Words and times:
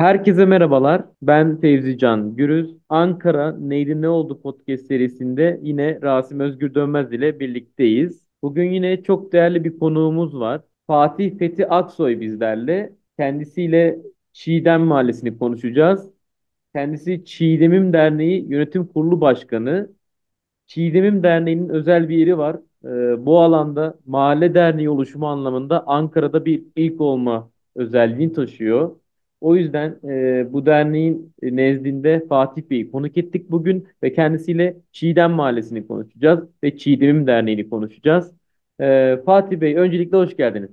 Herkese 0.00 0.44
merhabalar. 0.44 1.04
Ben 1.22 1.60
Fevzi 1.60 1.98
Can 1.98 2.36
Gürüz. 2.36 2.76
Ankara 2.88 3.52
Neydi 3.52 4.02
Ne 4.02 4.08
Oldu 4.08 4.40
podcast 4.42 4.86
serisinde 4.86 5.60
yine 5.62 5.98
Rasim 6.02 6.40
Özgür 6.40 6.74
Dönmez 6.74 7.12
ile 7.12 7.40
birlikteyiz. 7.40 8.22
Bugün 8.42 8.70
yine 8.70 9.02
çok 9.02 9.32
değerli 9.32 9.64
bir 9.64 9.78
konuğumuz 9.78 10.40
var. 10.40 10.62
Fatih 10.86 11.38
Fethi 11.38 11.68
Aksoy 11.68 12.20
bizlerle. 12.20 12.92
Kendisiyle 13.18 13.98
Çiğdem 14.32 14.82
Mahallesi'ni 14.82 15.38
konuşacağız. 15.38 16.10
Kendisi 16.74 17.24
Çiğdemim 17.24 17.92
Derneği 17.92 18.46
Yönetim 18.48 18.86
Kurulu 18.86 19.20
Başkanı. 19.20 19.90
Çiğdemim 20.66 21.22
Derneği'nin 21.22 21.68
özel 21.68 22.08
bir 22.08 22.16
yeri 22.18 22.38
var. 22.38 22.56
Ee, 22.84 23.26
bu 23.26 23.40
alanda 23.40 23.98
mahalle 24.06 24.54
derneği 24.54 24.90
oluşumu 24.90 25.28
anlamında 25.28 25.86
Ankara'da 25.86 26.44
bir 26.44 26.62
ilk 26.76 27.00
olma 27.00 27.50
özelliğini 27.76 28.32
taşıyor. 28.32 28.99
O 29.40 29.56
yüzden 29.56 29.98
e, 30.08 30.52
bu 30.52 30.66
derneğin 30.66 31.34
nezdinde 31.42 32.26
Fatih 32.28 32.62
Bey'i 32.70 32.90
konuk 32.90 33.16
ettik 33.18 33.50
bugün 33.50 33.88
ve 34.02 34.12
kendisiyle 34.12 34.76
Çiğdem 34.92 35.30
Mahallesi'ni 35.32 35.86
konuşacağız 35.86 36.40
ve 36.64 36.76
Çiğdemim 36.78 37.26
Derneği'ni 37.26 37.70
konuşacağız. 37.70 38.32
E, 38.80 39.16
Fatih 39.26 39.60
Bey 39.60 39.76
öncelikle 39.76 40.16
hoş 40.16 40.36
geldiniz. 40.36 40.70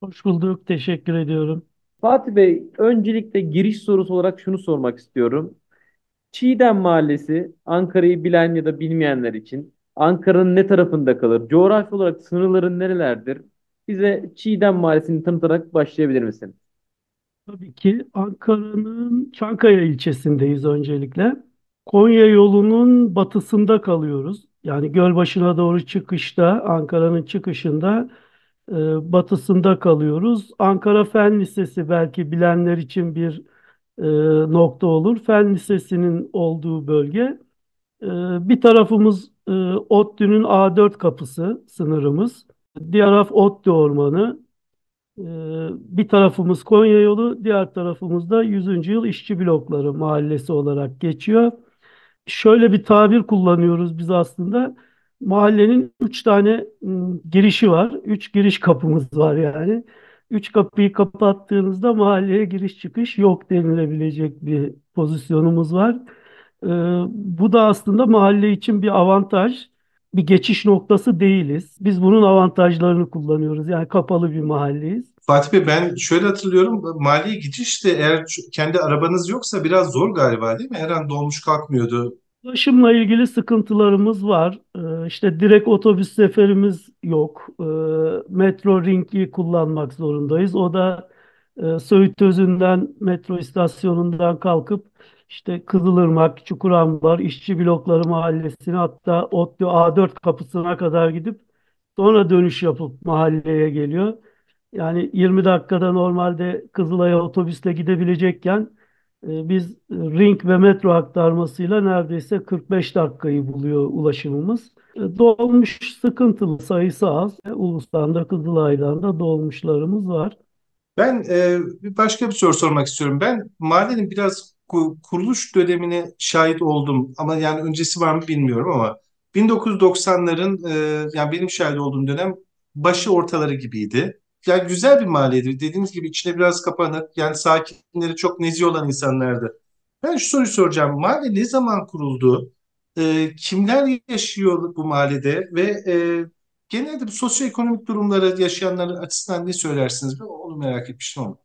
Hoş 0.00 0.24
bulduk, 0.24 0.66
teşekkür 0.66 1.14
ediyorum. 1.14 1.66
Fatih 2.00 2.32
Bey 2.36 2.62
öncelikle 2.78 3.40
giriş 3.40 3.82
sorusu 3.82 4.14
olarak 4.14 4.40
şunu 4.40 4.58
sormak 4.58 4.98
istiyorum. 4.98 5.54
Çiğdem 6.32 6.76
Mahallesi 6.76 7.52
Ankara'yı 7.64 8.24
bilen 8.24 8.54
ya 8.54 8.64
da 8.64 8.80
bilmeyenler 8.80 9.34
için 9.34 9.74
Ankara'nın 9.96 10.56
ne 10.56 10.66
tarafında 10.66 11.18
kalır? 11.18 11.48
Coğrafi 11.48 11.94
olarak 11.94 12.22
sınırların 12.22 12.78
nerelerdir? 12.78 13.42
Bize 13.88 14.32
Çiğdem 14.36 14.76
Mahallesi'ni 14.76 15.22
tanıtarak 15.22 15.74
başlayabilir 15.74 16.22
misiniz? 16.22 16.54
Tabii 17.48 17.74
ki 17.74 18.06
Ankara'nın 18.14 19.30
Çankaya 19.32 19.82
ilçesindeyiz 19.82 20.64
öncelikle. 20.64 21.36
Konya 21.86 22.26
yolunun 22.26 23.14
batısında 23.16 23.80
kalıyoruz. 23.80 24.44
Yani 24.64 24.92
Gölbaşı'na 24.92 25.56
doğru 25.56 25.86
çıkışta, 25.86 26.62
Ankara'nın 26.64 27.22
çıkışında 27.22 28.10
e, 28.70 28.74
batısında 29.12 29.78
kalıyoruz. 29.78 30.50
Ankara 30.58 31.04
Fen 31.04 31.40
Lisesi 31.40 31.88
belki 31.88 32.32
bilenler 32.32 32.78
için 32.78 33.14
bir 33.14 33.42
e, 33.98 34.04
nokta 34.52 34.86
olur. 34.86 35.18
Fen 35.24 35.54
Lisesi'nin 35.54 36.30
olduğu 36.32 36.86
bölge. 36.86 37.38
E, 38.02 38.06
bir 38.48 38.60
tarafımız 38.60 39.30
e, 39.48 39.52
ODTÜ'nün 39.74 40.44
A4 40.44 40.98
kapısı 40.98 41.64
sınırımız. 41.68 42.46
Diğer 42.92 43.06
taraf 43.06 43.32
ODTÜ 43.32 43.70
Ormanı. 43.70 44.47
Ee, 45.18 45.68
bir 45.72 46.08
tarafımız 46.08 46.62
Konya 46.64 47.00
yolu, 47.00 47.44
diğer 47.44 47.74
tarafımız 47.74 48.30
da 48.30 48.42
100. 48.42 48.90
Yıl 48.90 49.04
İşçi 49.06 49.38
Blokları 49.40 49.92
Mahallesi 49.94 50.52
olarak 50.52 51.00
geçiyor. 51.00 51.52
Şöyle 52.26 52.72
bir 52.72 52.84
tabir 52.84 53.22
kullanıyoruz 53.22 53.98
biz 53.98 54.10
aslında. 54.10 54.76
Mahallenin 55.20 55.94
üç 56.00 56.22
tane 56.22 56.64
ıı, 56.84 57.20
girişi 57.30 57.70
var. 57.70 57.92
Üç 58.04 58.32
giriş 58.32 58.60
kapımız 58.60 59.18
var 59.18 59.36
yani. 59.36 59.84
Üç 60.30 60.52
kapıyı 60.52 60.92
kapattığınızda 60.92 61.94
mahalleye 61.94 62.44
giriş 62.44 62.78
çıkış 62.78 63.18
yok 63.18 63.50
denilebilecek 63.50 64.42
bir 64.46 64.72
pozisyonumuz 64.94 65.74
var. 65.74 65.96
Ee, 66.64 66.68
bu 67.08 67.52
da 67.52 67.62
aslında 67.66 68.06
mahalle 68.06 68.52
için 68.52 68.82
bir 68.82 68.88
avantaj 69.00 69.68
bir 70.14 70.26
geçiş 70.26 70.64
noktası 70.64 71.20
değiliz. 71.20 71.76
Biz 71.80 72.02
bunun 72.02 72.22
avantajlarını 72.22 73.10
kullanıyoruz. 73.10 73.68
Yani 73.68 73.88
kapalı 73.88 74.32
bir 74.32 74.40
mahalleyiz. 74.40 75.14
Fatih 75.26 75.52
Bey 75.52 75.66
ben 75.66 75.94
şöyle 75.94 76.26
hatırlıyorum. 76.26 77.02
Mahalleye 77.02 77.38
gidiş 77.38 77.84
de 77.84 77.90
eğer 77.90 78.24
kendi 78.52 78.78
arabanız 78.78 79.28
yoksa 79.28 79.64
biraz 79.64 79.92
zor 79.92 80.14
galiba 80.14 80.58
değil 80.58 80.70
mi? 80.70 80.76
Her 80.76 80.90
an 80.90 81.08
dolmuş 81.08 81.40
kalkmıyordu. 81.40 82.14
Ulaşımla 82.42 82.92
ilgili 82.92 83.26
sıkıntılarımız 83.26 84.26
var. 84.26 84.58
Ee, 84.76 85.06
işte 85.06 85.40
direkt 85.40 85.68
otobüs 85.68 86.14
seferimiz 86.14 86.88
yok. 87.02 87.48
Ee, 87.60 87.64
metro 88.28 88.84
ringi 88.84 89.30
kullanmak 89.30 89.92
zorundayız. 89.92 90.56
O 90.56 90.72
da 90.72 91.08
e, 91.56 91.78
Söğüt 91.78 92.22
Özü'nden 92.22 92.88
metro 93.00 93.38
istasyonundan 93.38 94.38
kalkıp 94.40 94.86
işte 95.28 95.64
Kızılırmak, 95.64 96.46
Çukurambar, 96.46 97.18
İşçi 97.18 97.58
Blokları 97.58 98.08
Mahallesi'ne 98.08 98.76
hatta 98.76 99.26
ODTÜ 99.26 99.64
A4 99.64 100.14
kapısına 100.14 100.76
kadar 100.76 101.10
gidip 101.10 101.40
sonra 101.96 102.30
dönüş 102.30 102.62
yapıp 102.62 103.02
mahalleye 103.06 103.70
geliyor. 103.70 104.14
Yani 104.72 105.10
20 105.12 105.44
dakikada 105.44 105.92
normalde 105.92 106.66
Kızılay'a 106.72 107.18
otobüsle 107.22 107.72
gidebilecekken 107.72 108.70
e, 109.22 109.48
biz 109.48 109.76
ring 109.90 110.44
ve 110.44 110.58
metro 110.58 110.92
aktarmasıyla 110.92 111.80
neredeyse 111.80 112.42
45 112.42 112.94
dakikayı 112.94 113.52
buluyor 113.52 113.84
ulaşımımız. 113.84 114.72
E, 114.96 115.00
dolmuş 115.00 115.78
sıkıntılı 116.00 116.58
sayısı 116.58 117.08
az. 117.08 117.38
E, 117.44 117.52
Ulus'tan 117.52 118.14
da 118.14 118.28
Kızılay'dan 118.28 119.02
da 119.02 119.18
dolmuşlarımız 119.18 120.08
var. 120.08 120.36
Ben 120.96 121.24
e, 121.30 121.58
başka 121.96 122.26
bir 122.26 122.34
soru 122.34 122.54
sormak 122.54 122.86
istiyorum. 122.86 123.20
Ben 123.20 123.50
mahallenin 123.58 124.10
biraz 124.10 124.57
kuruluş 125.02 125.54
dönemine 125.54 126.10
şahit 126.18 126.62
oldum 126.62 127.14
ama 127.18 127.36
yani 127.36 127.60
öncesi 127.60 128.00
var 128.00 128.14
mı 128.14 128.28
bilmiyorum 128.28 128.72
ama 128.72 128.96
1990'ların 129.34 130.68
e, 130.70 131.08
yani 131.14 131.32
benim 131.32 131.50
şahit 131.50 131.78
olduğum 131.78 132.06
dönem 132.06 132.34
başı 132.74 133.12
ortaları 133.12 133.54
gibiydi. 133.54 134.20
Yani 134.46 134.68
güzel 134.68 135.00
bir 135.00 135.06
mahalleydi. 135.06 135.60
Dediğimiz 135.60 135.92
gibi 135.92 136.08
içine 136.08 136.36
biraz 136.36 136.62
kapanık. 136.62 137.16
Yani 137.16 137.34
sakinleri 137.36 138.16
çok 138.16 138.40
nezih 138.40 138.66
olan 138.66 138.86
insanlardı. 138.86 139.60
Ben 140.02 140.16
şu 140.16 140.28
soruyu 140.28 140.46
soracağım. 140.48 141.00
Mahalle 141.00 141.34
ne 141.34 141.44
zaman 141.44 141.86
kuruldu? 141.86 142.52
E, 142.98 143.34
kimler 143.36 144.00
yaşıyor 144.08 144.76
bu 144.76 144.84
mahallede 144.84 145.48
ve 145.52 145.62
e, 145.92 145.94
genelde 146.68 147.06
bu 147.06 147.10
sosyoekonomik 147.10 147.86
durumları 147.86 148.42
yaşayanların 148.42 148.96
açısından 148.96 149.46
ne 149.46 149.52
söylersiniz? 149.52 150.20
Ben 150.20 150.24
onu 150.24 150.56
merak 150.56 150.90
etmiştim 150.90 151.22
ama. 151.22 151.36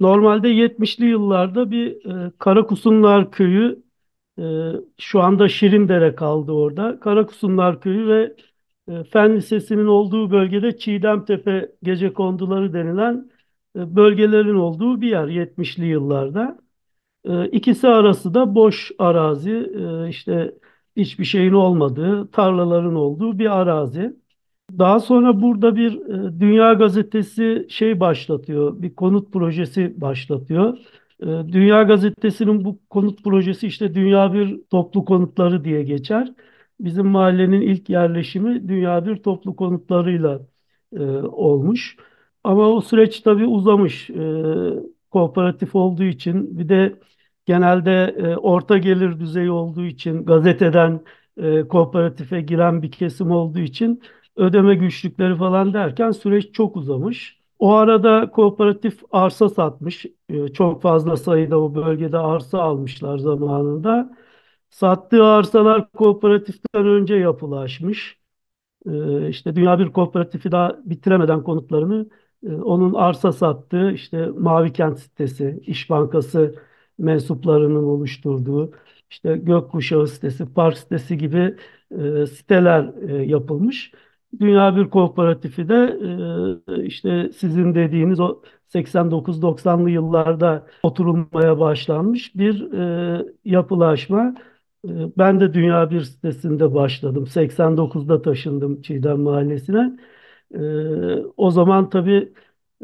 Normalde 0.00 0.48
70'li 0.48 1.06
yıllarda 1.06 1.70
bir 1.70 2.06
e, 2.26 2.32
Karakusunlar 2.38 3.30
Köyü 3.30 3.82
e, 4.38 4.42
şu 4.98 5.20
anda 5.22 5.48
Şirindere 5.48 6.14
kaldı 6.14 6.52
orada. 6.52 7.00
Karakusunlar 7.00 7.80
Köyü 7.80 8.08
ve 8.08 8.36
e, 8.88 9.04
Fen 9.04 9.36
Lisesi'nin 9.36 9.86
olduğu 9.86 10.30
bölgede 10.30 10.78
Çiğdemtepe 10.78 11.72
Gecekonduları 11.82 12.72
denilen 12.72 13.30
e, 13.76 13.96
bölgelerin 13.96 14.54
olduğu 14.54 15.00
bir 15.00 15.08
yer 15.10 15.28
70'li 15.28 15.86
yıllarda. 15.86 16.58
E, 17.24 17.48
ikisi 17.48 17.88
arası 17.88 18.34
da 18.34 18.54
boş 18.54 18.92
arazi, 18.98 19.52
e, 20.06 20.08
işte 20.08 20.54
hiçbir 20.96 21.24
şeyin 21.24 21.52
olmadığı, 21.52 22.30
tarlaların 22.30 22.94
olduğu 22.94 23.38
bir 23.38 23.58
arazi. 23.60 24.16
Daha 24.78 25.00
sonra 25.00 25.42
burada 25.42 25.76
bir 25.76 25.92
e, 26.36 26.40
Dünya 26.40 26.72
Gazetesi 26.72 27.66
şey 27.70 28.00
başlatıyor, 28.00 28.82
bir 28.82 28.94
konut 28.94 29.32
projesi 29.32 30.00
başlatıyor. 30.00 30.78
E, 31.22 31.26
Dünya 31.26 31.82
Gazetesi'nin 31.82 32.64
bu 32.64 32.78
konut 32.90 33.24
projesi 33.24 33.66
işte 33.66 33.94
Dünya 33.94 34.32
Bir 34.32 34.60
Toplu 34.70 35.04
Konutları 35.04 35.64
diye 35.64 35.82
geçer. 35.82 36.32
Bizim 36.80 37.06
mahallenin 37.06 37.60
ilk 37.60 37.90
yerleşimi 37.90 38.68
Dünya 38.68 39.06
Bir 39.06 39.16
Toplu 39.16 39.56
Konutlarıyla 39.56 40.40
e, 40.96 41.00
olmuş. 41.22 41.96
Ama 42.44 42.68
o 42.68 42.80
süreç 42.80 43.20
tabii 43.20 43.46
uzamış. 43.46 44.10
E, 44.10 44.14
kooperatif 45.10 45.74
olduğu 45.74 46.04
için 46.04 46.58
bir 46.58 46.68
de 46.68 47.00
genelde 47.46 48.14
orta 48.42 48.78
gelir 48.78 49.20
düzeyi 49.20 49.50
olduğu 49.50 49.84
için 49.84 50.24
gazeteden 50.24 51.00
kooperatife 51.68 52.40
giren 52.40 52.82
bir 52.82 52.90
kesim 52.90 53.30
olduğu 53.30 53.58
için 53.58 54.02
ödeme 54.38 54.74
güçlükleri 54.74 55.36
falan 55.38 55.74
derken 55.74 56.10
süreç 56.10 56.52
çok 56.54 56.76
uzamış. 56.76 57.38
O 57.58 57.72
arada 57.74 58.30
kooperatif 58.30 59.00
arsa 59.10 59.48
satmış. 59.48 60.06
Ee, 60.30 60.48
çok 60.48 60.82
fazla 60.82 61.16
sayıda 61.16 61.60
o 61.60 61.74
bölgede 61.74 62.18
arsa 62.18 62.60
almışlar 62.62 63.18
zamanında. 63.18 64.16
Sattığı 64.70 65.24
arsalar 65.24 65.92
kooperatiften 65.92 66.86
önce 66.86 67.14
yapılaşmış. 67.16 68.20
Ee, 68.86 69.28
işte 69.28 69.56
Dünya 69.56 69.78
Bir 69.78 69.92
Kooperatifi 69.92 70.52
daha 70.52 70.78
bitiremeden 70.84 71.42
konutlarını 71.42 72.06
E, 72.46 72.52
onun 72.54 72.94
arsa 72.94 73.32
sattığı 73.32 73.92
işte 73.92 74.26
Mavi 74.26 74.72
Kent 74.72 74.98
sitesi, 75.00 75.60
İş 75.66 75.90
Bankası 75.90 76.54
mensuplarının 76.98 77.84
oluşturduğu 77.84 78.72
işte 79.10 79.36
Gökkuşağı 79.36 80.06
sitesi, 80.08 80.54
Park 80.54 80.78
sitesi 80.78 81.18
gibi 81.18 81.56
e, 82.22 82.26
siteler 82.26 83.08
e, 83.08 83.22
yapılmış. 83.26 83.92
Dünya 84.40 84.76
Bir 84.76 84.90
Kooperatifi 84.90 85.68
de 85.68 85.98
işte 86.86 87.30
sizin 87.32 87.74
dediğiniz 87.74 88.20
o 88.20 88.42
89-90'lı 88.68 89.90
yıllarda 89.90 90.66
oturulmaya 90.82 91.58
başlanmış 91.60 92.34
bir 92.36 92.68
yapılaşma. 93.44 94.34
Ben 95.18 95.40
de 95.40 95.54
Dünya 95.54 95.90
Bir 95.90 96.00
sitesinde 96.02 96.74
başladım. 96.74 97.26
89'da 97.26 98.22
taşındım 98.22 98.82
Çiğdem 98.82 99.20
Mahallesi'ne. 99.20 99.98
O 101.36 101.50
zaman 101.50 101.90
tabii 101.90 102.32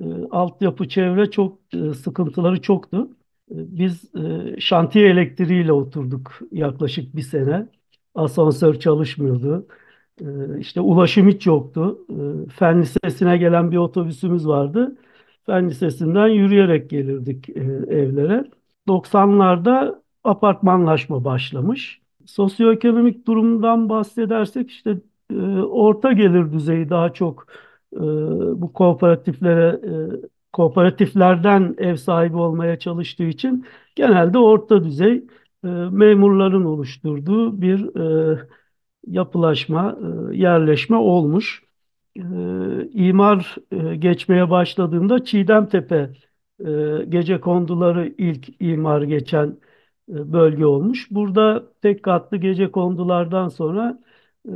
e, 0.00 0.02
altyapı 0.30 0.88
çevre 0.88 1.30
çok 1.30 1.58
sıkıntıları 1.96 2.62
çoktu. 2.62 3.08
Biz 3.50 4.12
şantiye 4.58 5.08
elektriğiyle 5.10 5.72
oturduk 5.72 6.38
yaklaşık 6.52 7.16
bir 7.16 7.22
sene. 7.22 7.68
Asansör 8.14 8.74
çalışmıyordu. 8.80 9.66
E, 10.20 10.58
işte 10.60 10.80
ulaşım 10.80 11.28
hiç 11.28 11.46
yoktu. 11.46 11.98
E, 12.10 12.48
Fen 12.50 12.80
Lisesi'ne 12.82 13.38
gelen 13.38 13.70
bir 13.70 13.76
otobüsümüz 13.76 14.48
vardı. 14.48 14.96
Fen 15.46 15.68
Lisesi'nden 15.68 16.28
yürüyerek 16.28 16.90
gelirdik 16.90 17.48
e, 17.48 17.60
evlere. 17.96 18.44
90'larda 18.88 20.02
apartmanlaşma 20.24 21.24
başlamış. 21.24 22.00
Sosyoekonomik 22.26 23.26
durumdan 23.26 23.88
bahsedersek 23.88 24.70
işte 24.70 24.98
e, 25.30 25.34
orta 25.62 26.12
gelir 26.12 26.52
düzeyi 26.52 26.90
daha 26.90 27.12
çok 27.12 27.46
e, 27.92 27.98
bu 28.60 28.72
kooperatiflere 28.72 29.80
kooperatiflerden 30.52 31.74
ev 31.78 31.96
sahibi 31.96 32.36
olmaya 32.36 32.78
çalıştığı 32.78 33.24
için 33.24 33.66
genelde 33.94 34.38
orta 34.38 34.84
düzey 34.84 35.24
memurların 35.90 36.64
oluşturduğu 36.64 37.60
bir 37.62 37.90
yapılaşma, 39.06 39.98
e, 40.32 40.36
yerleşme 40.36 40.96
olmuş. 40.96 41.64
E, 42.16 42.22
imar 42.92 43.56
e, 43.72 43.96
geçmeye 43.96 44.50
başladığında 44.50 45.24
Çiğdemtepe 45.24 46.10
e, 46.60 46.70
gecekonduları 47.08 48.14
ilk 48.18 48.62
imar 48.62 49.02
geçen 49.02 49.56
bölge 50.08 50.66
olmuş. 50.66 51.10
Burada 51.10 51.64
tek 51.82 52.02
katlı 52.02 52.36
gecekondulardan 52.36 53.48
sonra 53.48 53.98
e, 54.48 54.52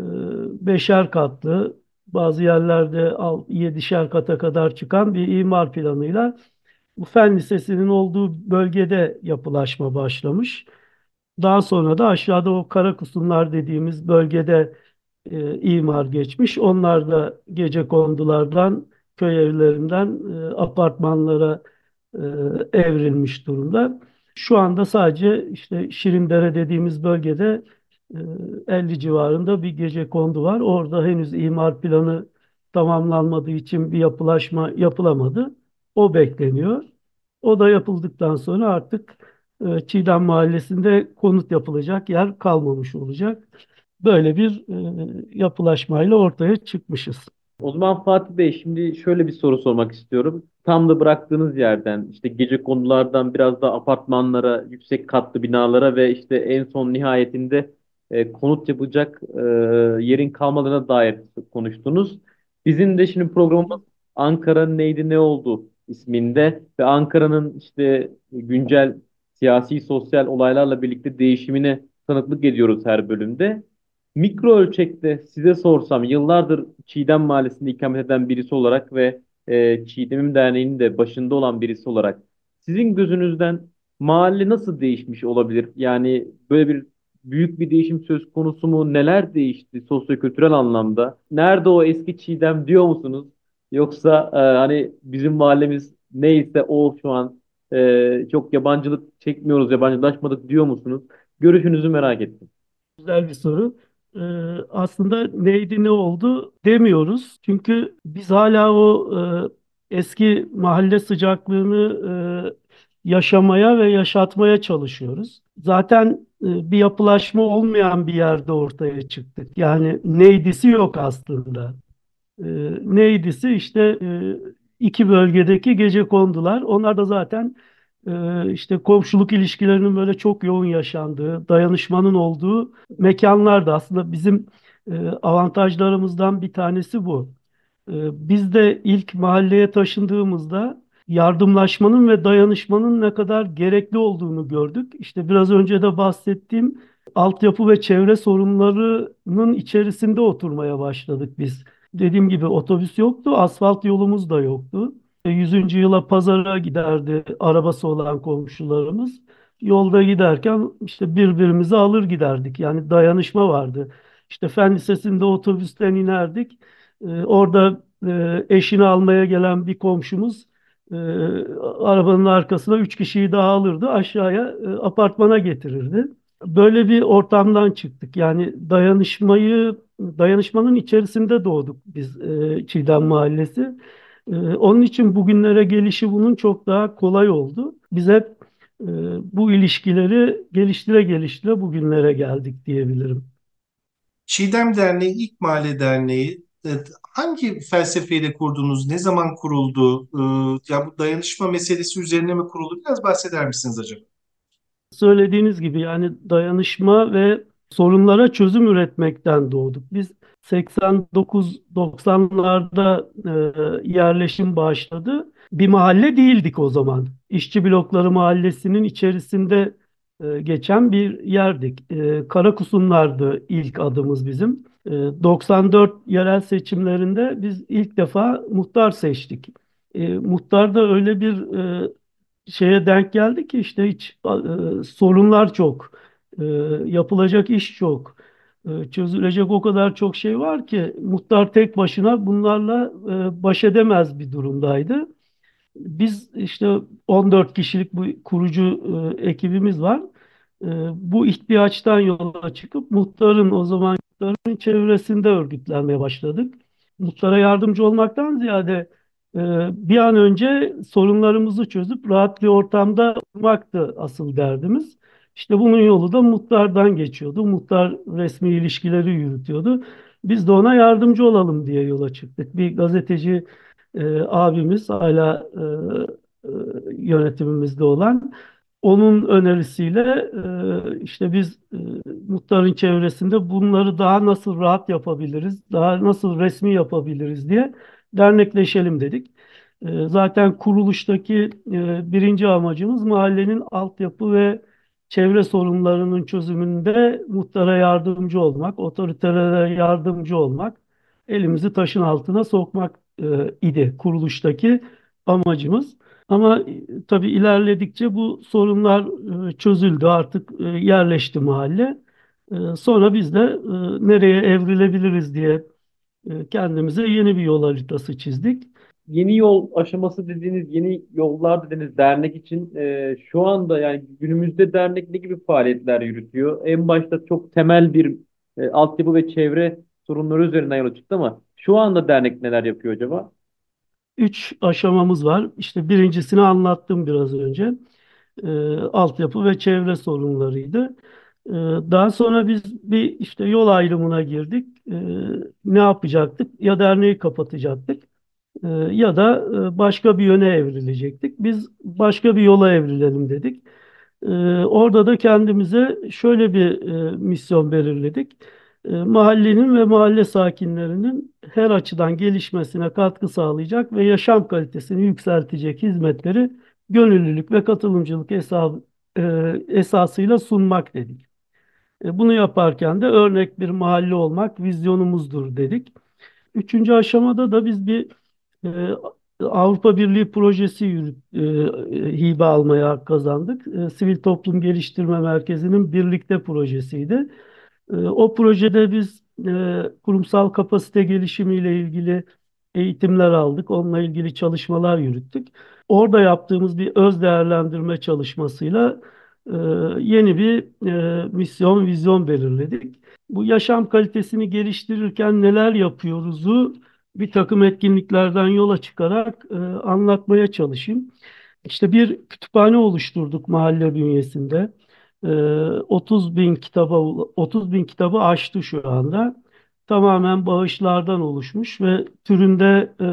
beşer 0.67 1.11
katlı 1.11 1.77
bazı 2.06 2.44
yerlerde 2.44 3.15
yedişer 3.49 4.11
kata 4.11 4.39
kadar 4.39 4.75
çıkan 4.75 5.15
bir 5.15 5.29
imar 5.29 5.73
planıyla 5.73 6.37
bu 6.99 7.05
Fen 7.05 7.37
Lisesi'nin 7.37 7.89
olduğu 7.89 8.51
bölgede 8.51 9.19
yapılaşma 9.23 9.94
başlamış. 9.94 10.67
Daha 11.43 11.62
sonra 11.62 11.99
da 11.99 12.06
aşağıda 12.08 12.50
o 12.50 12.69
Karakusunlar 12.69 13.52
dediğimiz 13.52 14.08
bölgede 14.08 14.76
e, 15.31 15.61
imar 15.61 16.06
geçmiş. 16.06 16.58
Onlar 16.58 17.11
da 17.11 17.40
gecekondulardan, 17.55 18.87
köy 19.17 19.46
evlerinden 19.46 20.20
e, 20.35 20.55
apartmanlara 20.56 21.62
e, 22.14 22.19
evrilmiş 22.73 23.46
durumda. 23.46 24.00
Şu 24.35 24.58
anda 24.58 24.85
sadece 24.85 25.49
işte 25.50 25.90
Şirindere 25.90 26.55
dediğimiz 26.55 27.05
bölgede 27.05 27.62
e, 28.14 28.19
50 28.76 29.00
civarında 29.00 29.62
bir 29.62 29.70
gecekondu 29.70 30.43
var. 30.44 30.61
Orada 30.61 31.05
henüz 31.05 31.34
imar 31.34 31.81
planı 31.81 32.26
tamamlanmadığı 32.73 33.50
için 33.50 33.93
bir 33.93 33.99
yapılaşma 33.99 34.70
yapılamadı. 34.76 35.55
O 35.94 36.14
bekleniyor. 36.14 36.84
O 37.43 37.58
da 37.58 37.69
yapıldıktan 37.70 38.37
sonra 38.37 38.69
artık 38.69 39.17
e, 39.20 39.38
Çiğdem 39.87 40.22
Mahallesi'nde 40.22 41.08
konut 41.16 41.50
yapılacak 41.50 42.08
yer 42.08 42.38
kalmamış 42.38 42.94
olacak. 42.94 43.49
Böyle 44.05 44.37
bir 44.37 44.64
e, 44.69 45.08
yapılaşmayla 45.38 46.16
ortaya 46.16 46.56
çıkmışız. 46.56 47.16
O 47.62 47.72
zaman 47.72 48.05
Fatih 48.05 48.34
Bey 48.37 48.52
şimdi 48.52 48.96
şöyle 48.96 49.26
bir 49.26 49.32
soru 49.32 49.58
sormak 49.58 49.93
istiyorum. 49.93 50.43
Tam 50.64 50.88
da 50.88 51.00
bıraktığınız 51.00 51.56
yerden 51.56 52.08
işte 52.10 52.28
gecekondulardan 52.28 53.34
biraz 53.34 53.60
da 53.60 53.75
apartmanlara, 53.75 54.64
yüksek 54.70 55.08
katlı 55.08 55.43
binalara 55.43 55.96
ve 55.96 56.12
işte 56.12 56.37
en 56.37 56.64
son 56.64 56.93
nihayetinde 56.93 57.70
e, 58.10 58.32
konut 58.32 58.69
yapacak 58.69 59.20
e, 59.34 59.40
yerin 60.05 60.31
kalmadığına 60.31 60.88
dair 60.88 61.20
konuştunuz. 61.52 62.19
Bizim 62.66 62.99
de 62.99 63.06
şimdi 63.06 63.32
programımız 63.32 63.81
Ankara 64.16 64.66
neydi 64.66 65.08
ne 65.08 65.19
oldu 65.19 65.70
isminde 65.88 66.62
ve 66.81 66.84
Ankara'nın 66.84 67.58
işte 67.58 68.10
güncel 68.32 68.96
siyasi 69.38 69.81
sosyal 69.81 70.26
olaylarla 70.26 70.82
birlikte 70.82 71.19
değişimine 71.19 71.81
tanıklık 72.06 72.44
ediyoruz 72.44 72.87
her 72.87 73.08
bölümde. 73.08 73.62
Mikro 74.14 74.56
ölçekte 74.56 75.19
size 75.19 75.55
sorsam 75.55 76.05
yıllardır 76.05 76.67
Çiğdem 76.87 77.20
Mahallesi'nde 77.20 77.70
ikamet 77.70 78.06
eden 78.06 78.29
birisi 78.29 78.55
olarak 78.55 78.93
ve 78.93 79.23
e, 79.46 79.87
Çiğdem'im 79.87 80.35
Derneği'nin 80.35 80.79
de 80.79 80.99
başında 80.99 81.35
olan 81.35 81.61
birisi 81.61 81.88
olarak 81.88 82.23
sizin 82.61 82.94
gözünüzden 82.94 83.61
mahalle 84.00 84.49
nasıl 84.49 84.81
değişmiş 84.81 85.25
olabilir? 85.25 85.69
Yani 85.76 86.29
böyle 86.50 86.69
bir 86.69 86.87
büyük 87.25 87.61
bir 87.61 87.70
değişim 87.70 88.00
söz 88.00 88.32
konusu 88.32 88.69
mu? 88.69 88.93
Neler 88.93 89.34
değişti 89.34 89.81
sosyokültürel 89.88 90.52
anlamda? 90.52 91.19
Nerede 91.31 91.69
o 91.69 91.82
eski 91.84 92.19
Çiğdem 92.19 92.67
diyor 92.67 92.84
musunuz? 92.87 93.29
Yoksa 93.73 94.31
e, 94.32 94.37
hani 94.37 94.93
bizim 95.02 95.32
mahallemiz 95.34 95.94
neyse 96.14 96.62
o 96.62 96.96
şu 97.02 97.11
an 97.11 97.38
e, 97.73 98.29
çok 98.32 98.53
yabancılık 98.53 99.20
çekmiyoruz, 99.20 99.73
yabancılaşmadık 99.73 100.49
diyor 100.49 100.65
musunuz? 100.67 101.03
Görüşünüzü 101.41 101.88
merak 101.88 102.20
ettim. 102.23 102.50
Güzel 102.99 103.29
bir 103.29 103.35
soru. 103.35 103.76
Ee, 104.17 104.20
aslında 104.70 105.29
neydi 105.43 105.85
ne 105.85 105.91
oldu 105.91 106.55
demiyoruz. 106.65 107.38
Çünkü 107.43 107.97
biz 108.06 108.31
hala 108.31 108.73
o 108.73 109.11
e, 109.91 109.97
eski 109.99 110.49
mahalle 110.55 110.99
sıcaklığını 111.00 112.55
e, 113.06 113.11
yaşamaya 113.11 113.79
ve 113.79 113.91
yaşatmaya 113.91 114.61
çalışıyoruz. 114.61 115.43
Zaten 115.59 116.26
e, 116.43 116.70
bir 116.70 116.79
yapılaşma 116.79 117.43
olmayan 117.43 118.06
bir 118.06 118.15
yerde 118.15 118.53
ortaya 118.53 119.08
çıktık. 119.08 119.58
Yani 119.58 120.01
neydisi 120.05 120.69
yok 120.69 120.96
aslında. 120.98 121.75
E, 122.44 122.44
neydisi 122.82 123.51
işte 123.55 123.98
e, 124.03 124.37
iki 124.81 125.08
bölgedeki 125.08 125.77
gecekondular. 125.77 126.63
Onlar 126.63 126.97
da 126.97 127.05
zaten 127.05 127.56
e, 128.06 128.53
işte 128.53 128.79
komşuluk 128.79 129.32
ilişkilerinin 129.32 129.97
böyle 129.97 130.15
çok 130.15 130.44
yoğun 130.44 130.65
yaşandığı, 130.65 131.49
dayanışmanın 131.49 132.15
olduğu 132.15 132.73
mekanlardı. 132.99 133.73
Aslında 133.75 134.13
bizim 134.13 134.47
e, 134.91 135.08
avantajlarımızdan 135.23 136.43
bir 136.43 136.53
tanesi 136.53 137.05
bu. 137.05 137.35
E, 137.89 138.29
biz 138.29 138.53
de 138.53 138.81
ilk 138.85 139.15
mahalleye 139.15 139.70
taşındığımızda 139.70 140.82
yardımlaşmanın 141.08 142.08
ve 142.08 142.25
dayanışmanın 142.25 143.01
ne 143.01 143.15
kadar 143.15 143.47
gerekli 143.47 143.99
olduğunu 143.99 144.49
gördük. 144.49 144.93
İşte 144.99 145.29
biraz 145.29 145.51
önce 145.51 145.82
de 145.82 145.97
bahsettiğim 145.97 146.81
altyapı 147.15 147.69
ve 147.69 147.81
çevre 147.81 148.17
sorunlarının 148.17 149.53
içerisinde 149.53 150.20
oturmaya 150.20 150.79
başladık 150.79 151.39
biz. 151.39 151.65
Dediğim 151.95 152.29
gibi 152.29 152.47
otobüs 152.47 152.99
yoktu, 152.99 153.37
asfalt 153.37 153.85
yolumuz 153.85 154.31
da 154.31 154.41
yoktu. 154.41 154.93
100. 155.27 155.79
yıla 155.79 156.07
pazara 156.07 156.59
giderdi 156.59 157.25
arabası 157.41 157.89
olan 157.89 158.23
komşularımız. 158.23 159.21
Yolda 159.61 160.03
giderken 160.03 160.71
işte 160.81 161.17
birbirimizi 161.17 161.77
alır 161.77 162.05
giderdik. 162.05 162.61
Yani 162.61 162.91
dayanışma 162.91 163.49
vardı. 163.49 163.93
İşte 164.31 164.49
Fen 164.49 164.75
Lisesi'nde 164.75 165.25
otobüsten 165.25 165.95
inerdik. 165.95 166.59
Ee, 167.03 167.07
orada 167.25 167.83
e, 168.07 168.47
eşini 168.57 168.85
almaya 168.85 169.25
gelen 169.25 169.67
bir 169.67 169.79
komşumuz 169.79 170.47
e, 170.93 170.97
arabanın 171.85 172.25
arkasına 172.25 172.77
üç 172.79 172.97
kişiyi 172.97 173.33
daha 173.33 173.49
alırdı. 173.49 173.89
Aşağıya 173.89 174.55
e, 174.65 174.69
apartmana 174.69 175.39
getirirdi. 175.39 176.09
Böyle 176.47 176.89
bir 176.89 177.03
ortamdan 177.03 177.71
çıktık. 177.71 178.17
Yani 178.17 178.71
dayanışmayı, 178.71 179.77
dayanışmanın 180.00 180.74
içerisinde 180.74 181.44
doğduk 181.44 181.76
biz 181.86 182.20
e, 182.20 182.67
Çiğdem 182.67 183.02
Mahallesi. 183.02 183.60
E, 184.32 184.36
onun 184.36 184.82
için 184.82 185.14
bugünlere 185.14 185.64
gelişi 185.64 186.12
bunun 186.12 186.34
çok 186.34 186.67
daha 186.67 186.94
kolay 186.94 187.28
oldu. 187.31 187.74
Biz 187.93 188.08
hep 188.08 188.26
e, 188.81 188.86
bu 189.32 189.52
ilişkileri 189.52 190.43
geliştire 190.52 191.02
geliştire 191.02 191.60
bugünlere 191.60 192.12
geldik 192.12 192.67
diyebilirim. 192.67 193.24
Çiğdem 194.26 194.76
Derneği 194.76 195.14
ilk 195.14 195.40
mahalle 195.40 195.81
derneği 195.81 196.46
e, 196.67 196.70
hangi 197.10 197.60
felsefeyle 197.60 198.32
kurdunuz? 198.34 198.88
Ne 198.88 198.98
zaman 198.98 199.34
kuruldu? 199.36 200.08
E, 200.14 200.72
ya 200.72 200.86
bu 200.86 200.98
dayanışma 200.98 201.48
meselesi 201.50 202.00
üzerine 202.00 202.34
mi 202.34 202.48
kuruldu? 202.48 202.81
Biraz 202.84 203.02
bahseder 203.02 203.46
misiniz 203.46 203.78
acaba? 203.78 204.00
Söylediğiniz 204.90 205.60
gibi 205.60 205.81
yani 205.81 206.31
dayanışma 206.31 207.12
ve 207.12 207.44
sorunlara 207.70 208.32
çözüm 208.32 208.67
üretmekten 208.67 209.53
doğduk. 209.53 209.82
Biz 209.93 210.13
89-90'larda 210.43 213.10
e, 213.84 213.89
yerleşim 213.93 214.56
başladı. 214.56 215.32
Bir 215.53 215.69
mahalle 215.69 216.17
değildik 216.17 216.58
o 216.58 216.69
zaman. 216.69 217.06
İşçi 217.31 217.65
Blokları 217.65 218.10
Mahallesi'nin 218.10 218.84
içerisinde 218.84 219.77
e, 220.25 220.41
geçen 220.41 220.93
bir 220.93 221.20
yerdik. 221.25 221.93
E, 221.93 222.29
Karakusunlar'dı 222.29 223.46
ilk 223.48 223.81
adımız 223.81 224.27
bizim. 224.27 224.65
E, 224.87 224.91
94 224.91 225.94
yerel 226.06 226.41
seçimlerinde 226.41 227.34
biz 227.43 227.65
ilk 227.69 227.96
defa 227.96 228.43
muhtar 228.51 228.91
seçtik. 228.91 229.48
E, 229.94 230.08
muhtarda 230.19 230.81
öyle 230.94 231.20
bir 231.20 231.55
e, 231.84 231.89
şeye 232.46 232.87
denk 232.87 233.13
geldi 233.13 233.46
ki 233.46 233.58
işte 233.58 233.89
hiç 233.89 234.19
e, 234.27 234.84
sorunlar 234.84 235.53
çok, 235.53 235.93
e, 236.39 236.45
yapılacak 236.91 237.51
iş 237.51 237.77
çok, 237.77 238.17
e, 238.69 238.91
çözülecek 238.91 239.51
o 239.51 239.61
kadar 239.61 239.95
çok 239.95 240.17
şey 240.17 240.39
var 240.39 240.67
ki 240.67 240.95
muhtar 241.03 241.53
tek 241.53 241.77
başına 241.77 242.27
bunlarla 242.27 242.93
e, 243.31 243.43
baş 243.43 243.65
edemez 243.65 244.19
bir 244.19 244.33
durumdaydı. 244.33 245.09
Biz 245.77 246.31
işte 246.35 246.79
14 247.07 247.55
kişilik 247.55 247.93
bu 247.93 248.07
kurucu 248.25 248.63
e, 249.21 249.29
ekibimiz 249.31 249.83
var. 249.83 250.03
E, 250.65 250.67
bu 250.95 251.27
ihtiyaçtan 251.27 252.01
yola 252.01 252.55
çıkıp 252.55 252.91
muhtarın 252.91 253.51
o 253.51 253.65
zaman 253.65 253.99
muhtarın 254.21 254.57
çevresinde 254.57 255.29
örgütlenmeye 255.29 256.01
başladık. 256.01 256.55
Muhtara 256.99 257.39
yardımcı 257.39 257.85
olmaktan 257.85 258.39
ziyade 258.39 258.91
e, 259.35 259.39
bir 259.89 259.97
an 259.97 260.17
önce 260.17 260.75
sorunlarımızı 260.89 261.69
çözüp 261.69 262.11
rahat 262.11 262.43
bir 262.43 262.47
ortamda 262.49 263.15
olmaktı 263.35 263.95
asıl 263.99 264.37
derdimiz. 264.37 264.99
İşte 265.39 265.59
bunun 265.59 265.79
yolu 265.79 266.13
da 266.13 266.23
muhtardan 266.23 266.97
geçiyordu. 266.97 267.47
Muhtar 267.47 267.93
resmi 267.93 268.51
ilişkileri 268.51 269.11
yürütüyordu. 269.11 269.85
Biz 270.25 270.49
de 270.49 270.53
ona 270.53 270.75
yardımcı 270.75 271.25
olalım 271.25 271.67
diye 271.67 271.83
yola 271.83 272.13
çıktık. 272.13 272.57
Bir 272.57 272.77
gazeteci 272.77 273.45
e, 273.95 274.21
abimiz 274.21 274.89
hala 274.89 275.47
e, 276.45 276.49
e, 276.49 276.51
yönetimimizde 276.99 277.85
olan 277.85 278.33
onun 278.83 279.27
önerisiyle 279.27 280.31
e, 280.95 281.01
işte 281.01 281.33
biz 281.33 281.59
e, 281.73 281.77
muhtarın 282.29 282.73
çevresinde 282.73 283.51
bunları 283.51 283.99
daha 283.99 284.27
nasıl 284.27 284.61
rahat 284.61 284.89
yapabiliriz, 284.89 285.63
daha 285.73 286.05
nasıl 286.05 286.41
resmi 286.41 286.75
yapabiliriz 286.75 287.49
diye 287.49 287.75
dernekleşelim 288.13 289.01
dedik. 289.01 289.31
E, 289.83 290.09
zaten 290.09 290.59
kuruluştaki 290.59 291.51
birinci 292.13 292.47
amacımız 292.47 293.05
mahallenin 293.05 293.63
altyapı 293.71 294.33
ve 294.33 294.63
çevre 295.08 295.43
sorunlarının 295.43 296.24
çözümünde 296.27 297.24
muhtara 297.29 297.77
yardımcı 297.77 298.41
olmak, 298.41 298.79
otoritelere 298.79 299.74
yardımcı 299.74 300.36
olmak, 300.36 300.81
elimizi 301.29 301.72
taşın 301.72 302.03
altına 302.03 302.44
sokmak 302.44 302.98
e, 303.22 303.24
idi 303.62 303.94
kuruluştaki 303.98 304.81
amacımız. 305.27 305.96
Ama 306.29 306.60
e, 306.60 306.84
tabii 307.08 307.31
ilerledikçe 307.31 308.15
bu 308.15 308.43
sorunlar 308.48 309.06
e, 309.48 309.53
çözüldü 309.53 310.06
artık 310.06 310.60
e, 310.60 310.65
yerleşti 310.65 311.41
mahalle. 311.41 311.98
E, 312.53 312.77
sonra 312.77 313.15
biz 313.15 313.34
de 313.34 313.41
e, 313.41 314.08
nereye 314.08 314.43
evrilebiliriz 314.43 315.34
diye 315.34 315.67
e, 316.31 316.48
kendimize 316.48 317.06
yeni 317.08 317.36
bir 317.36 317.43
yol 317.43 317.62
haritası 317.62 318.19
çizdik. 318.19 318.65
Yeni 319.08 319.36
yol 319.36 319.70
aşaması 319.74 320.29
dediğiniz, 320.29 320.74
yeni 320.74 321.03
yollar 321.15 321.67
dediğiniz 321.70 321.96
dernek 321.96 322.36
için 322.36 322.74
e, 322.77 323.17
şu 323.31 323.46
anda 323.46 323.79
yani 323.81 324.05
günümüzde 324.20 324.72
dernek 324.72 325.10
ne 325.10 325.19
gibi 325.19 325.44
faaliyetler 325.44 326.00
yürütüyor? 326.00 326.62
En 326.67 326.88
başta 326.88 327.27
çok 327.27 327.53
temel 327.53 327.93
bir 327.94 328.17
e, 328.58 328.69
altyapı 328.69 329.15
ve 329.15 329.29
çevre 329.29 329.79
sorunları 330.06 330.44
üzerinden 330.46 330.77
yola 330.77 330.94
çıktı 330.94 331.15
ama 331.15 331.41
şu 331.56 331.77
anda 331.77 332.08
dernek 332.08 332.43
neler 332.43 332.65
yapıyor 332.65 332.94
acaba? 332.94 333.32
Üç 334.19 334.53
aşamamız 334.60 335.24
var. 335.24 335.50
İşte 335.56 335.88
birincisini 335.88 336.41
anlattım 336.41 337.06
biraz 337.06 337.34
önce. 337.34 337.72
E, 338.44 338.48
altyapı 338.93 339.44
ve 339.44 339.58
çevre 339.58 339.96
sorunlarıydı. 339.96 340.96
E, 341.46 341.53
daha 341.91 342.10
sonra 342.10 342.48
biz 342.48 342.65
bir 342.93 343.20
işte 343.20 343.44
yol 343.44 343.69
ayrımına 343.69 344.22
girdik. 344.22 344.69
E, 344.91 344.94
ne 345.65 345.79
yapacaktık? 345.79 346.60
Ya 346.60 346.79
derneği 346.79 347.19
kapatacaktık 347.19 348.03
ya 348.93 349.17
da 349.17 349.44
e, 349.74 349.79
başka 349.79 350.19
bir 350.19 350.24
yöne 350.24 350.48
evrilecektik. 350.48 351.34
Biz 351.38 351.69
başka 351.84 352.36
bir 352.36 352.43
yola 352.43 352.72
evrilelim 352.72 353.29
dedik. 353.31 353.65
E, 354.22 354.29
orada 354.65 355.06
da 355.06 355.17
kendimize 355.19 355.98
şöyle 356.10 356.55
bir 356.55 356.82
e, 356.88 357.17
misyon 357.17 357.72
belirledik. 357.72 358.32
E, 358.84 358.91
mahallenin 358.91 359.77
ve 359.77 359.84
mahalle 359.84 360.24
sakinlerinin 360.24 361.34
her 361.55 361.70
açıdan 361.70 362.17
gelişmesine 362.17 362.93
katkı 362.93 363.29
sağlayacak 363.29 363.93
ve 363.93 364.05
yaşam 364.05 364.48
kalitesini 364.48 365.03
yükseltecek 365.03 365.82
hizmetleri 365.82 366.50
gönüllülük 366.91 367.53
ve 367.53 367.65
katılımcılık 367.65 368.32
e, 368.32 369.22
esasıyla 369.69 370.38
sunmak 370.38 370.94
dedik. 370.94 371.27
Bunu 372.05 372.32
yaparken 372.32 373.03
de 373.03 373.06
örnek 373.06 373.60
bir 373.60 373.70
mahalle 373.70 374.15
olmak 374.15 374.60
vizyonumuzdur 374.60 375.56
dedik. 375.56 375.93
Üçüncü 376.55 376.93
aşamada 376.93 377.53
da 377.53 377.65
biz 377.67 377.86
bir 377.86 378.08
e, 378.65 378.69
Avrupa 379.41 379.96
Birliği 379.96 380.31
projesi 380.31 380.84
yürüt, 380.84 381.19
e, 381.34 381.38
hibe 382.19 382.44
almaya 382.44 382.88
hak 382.88 383.06
kazandık. 383.06 383.67
E, 383.69 383.91
Sivil 383.91 384.17
Toplum 384.22 384.60
Geliştirme 384.60 385.20
Merkezi'nin 385.20 385.93
birlikte 385.93 386.43
projesiydi. 386.43 387.29
E, 387.93 387.96
o 387.96 388.34
projede 388.34 388.93
biz 388.93 389.22
e, 389.46 389.82
kurumsal 390.03 390.48
kapasite 390.48 391.03
gelişimiyle 391.05 391.81
ilgili 391.81 392.24
eğitimler 392.74 393.31
aldık. 393.31 393.70
Onunla 393.70 394.00
ilgili 394.00 394.34
çalışmalar 394.34 394.98
yürüttük. 394.98 395.48
Orada 395.88 396.20
yaptığımız 396.20 396.79
bir 396.79 396.93
öz 396.96 397.22
değerlendirme 397.22 397.96
çalışmasıyla 397.96 399.00
e, 399.46 399.56
yeni 399.98 400.38
bir 400.38 400.86
e, 400.86 401.24
misyon, 401.32 401.86
vizyon 401.86 402.29
belirledik. 402.29 403.00
Bu 403.31 403.44
yaşam 403.44 403.88
kalitesini 403.88 404.50
geliştirirken 404.50 405.43
neler 405.43 405.72
yapıyoruzu 405.74 406.74
bir 407.17 407.32
takım 407.32 407.62
etkinliklerden 407.62 408.46
yola 408.48 408.79
çıkarak 408.81 409.44
e, 409.50 409.55
anlatmaya 409.84 410.46
çalışayım. 410.53 411.10
İşte 411.65 411.93
bir 411.93 412.29
kütüphane 412.29 412.77
oluşturduk 412.77 413.48
mahalle 413.48 413.94
bünyesinde. 413.94 414.72
E, 415.24 415.29
30 415.88 416.36
bin 416.36 416.55
kitaba 416.55 416.98
30 417.36 417.72
bin 417.72 417.84
kitabı 417.84 418.19
aştı 418.19 418.62
şu 418.62 418.88
anda. 418.88 419.36
Tamamen 419.86 420.46
bağışlardan 420.46 421.20
oluşmuş 421.20 421.81
ve 421.81 422.05
türünde 422.24 422.94
e, 423.00 423.06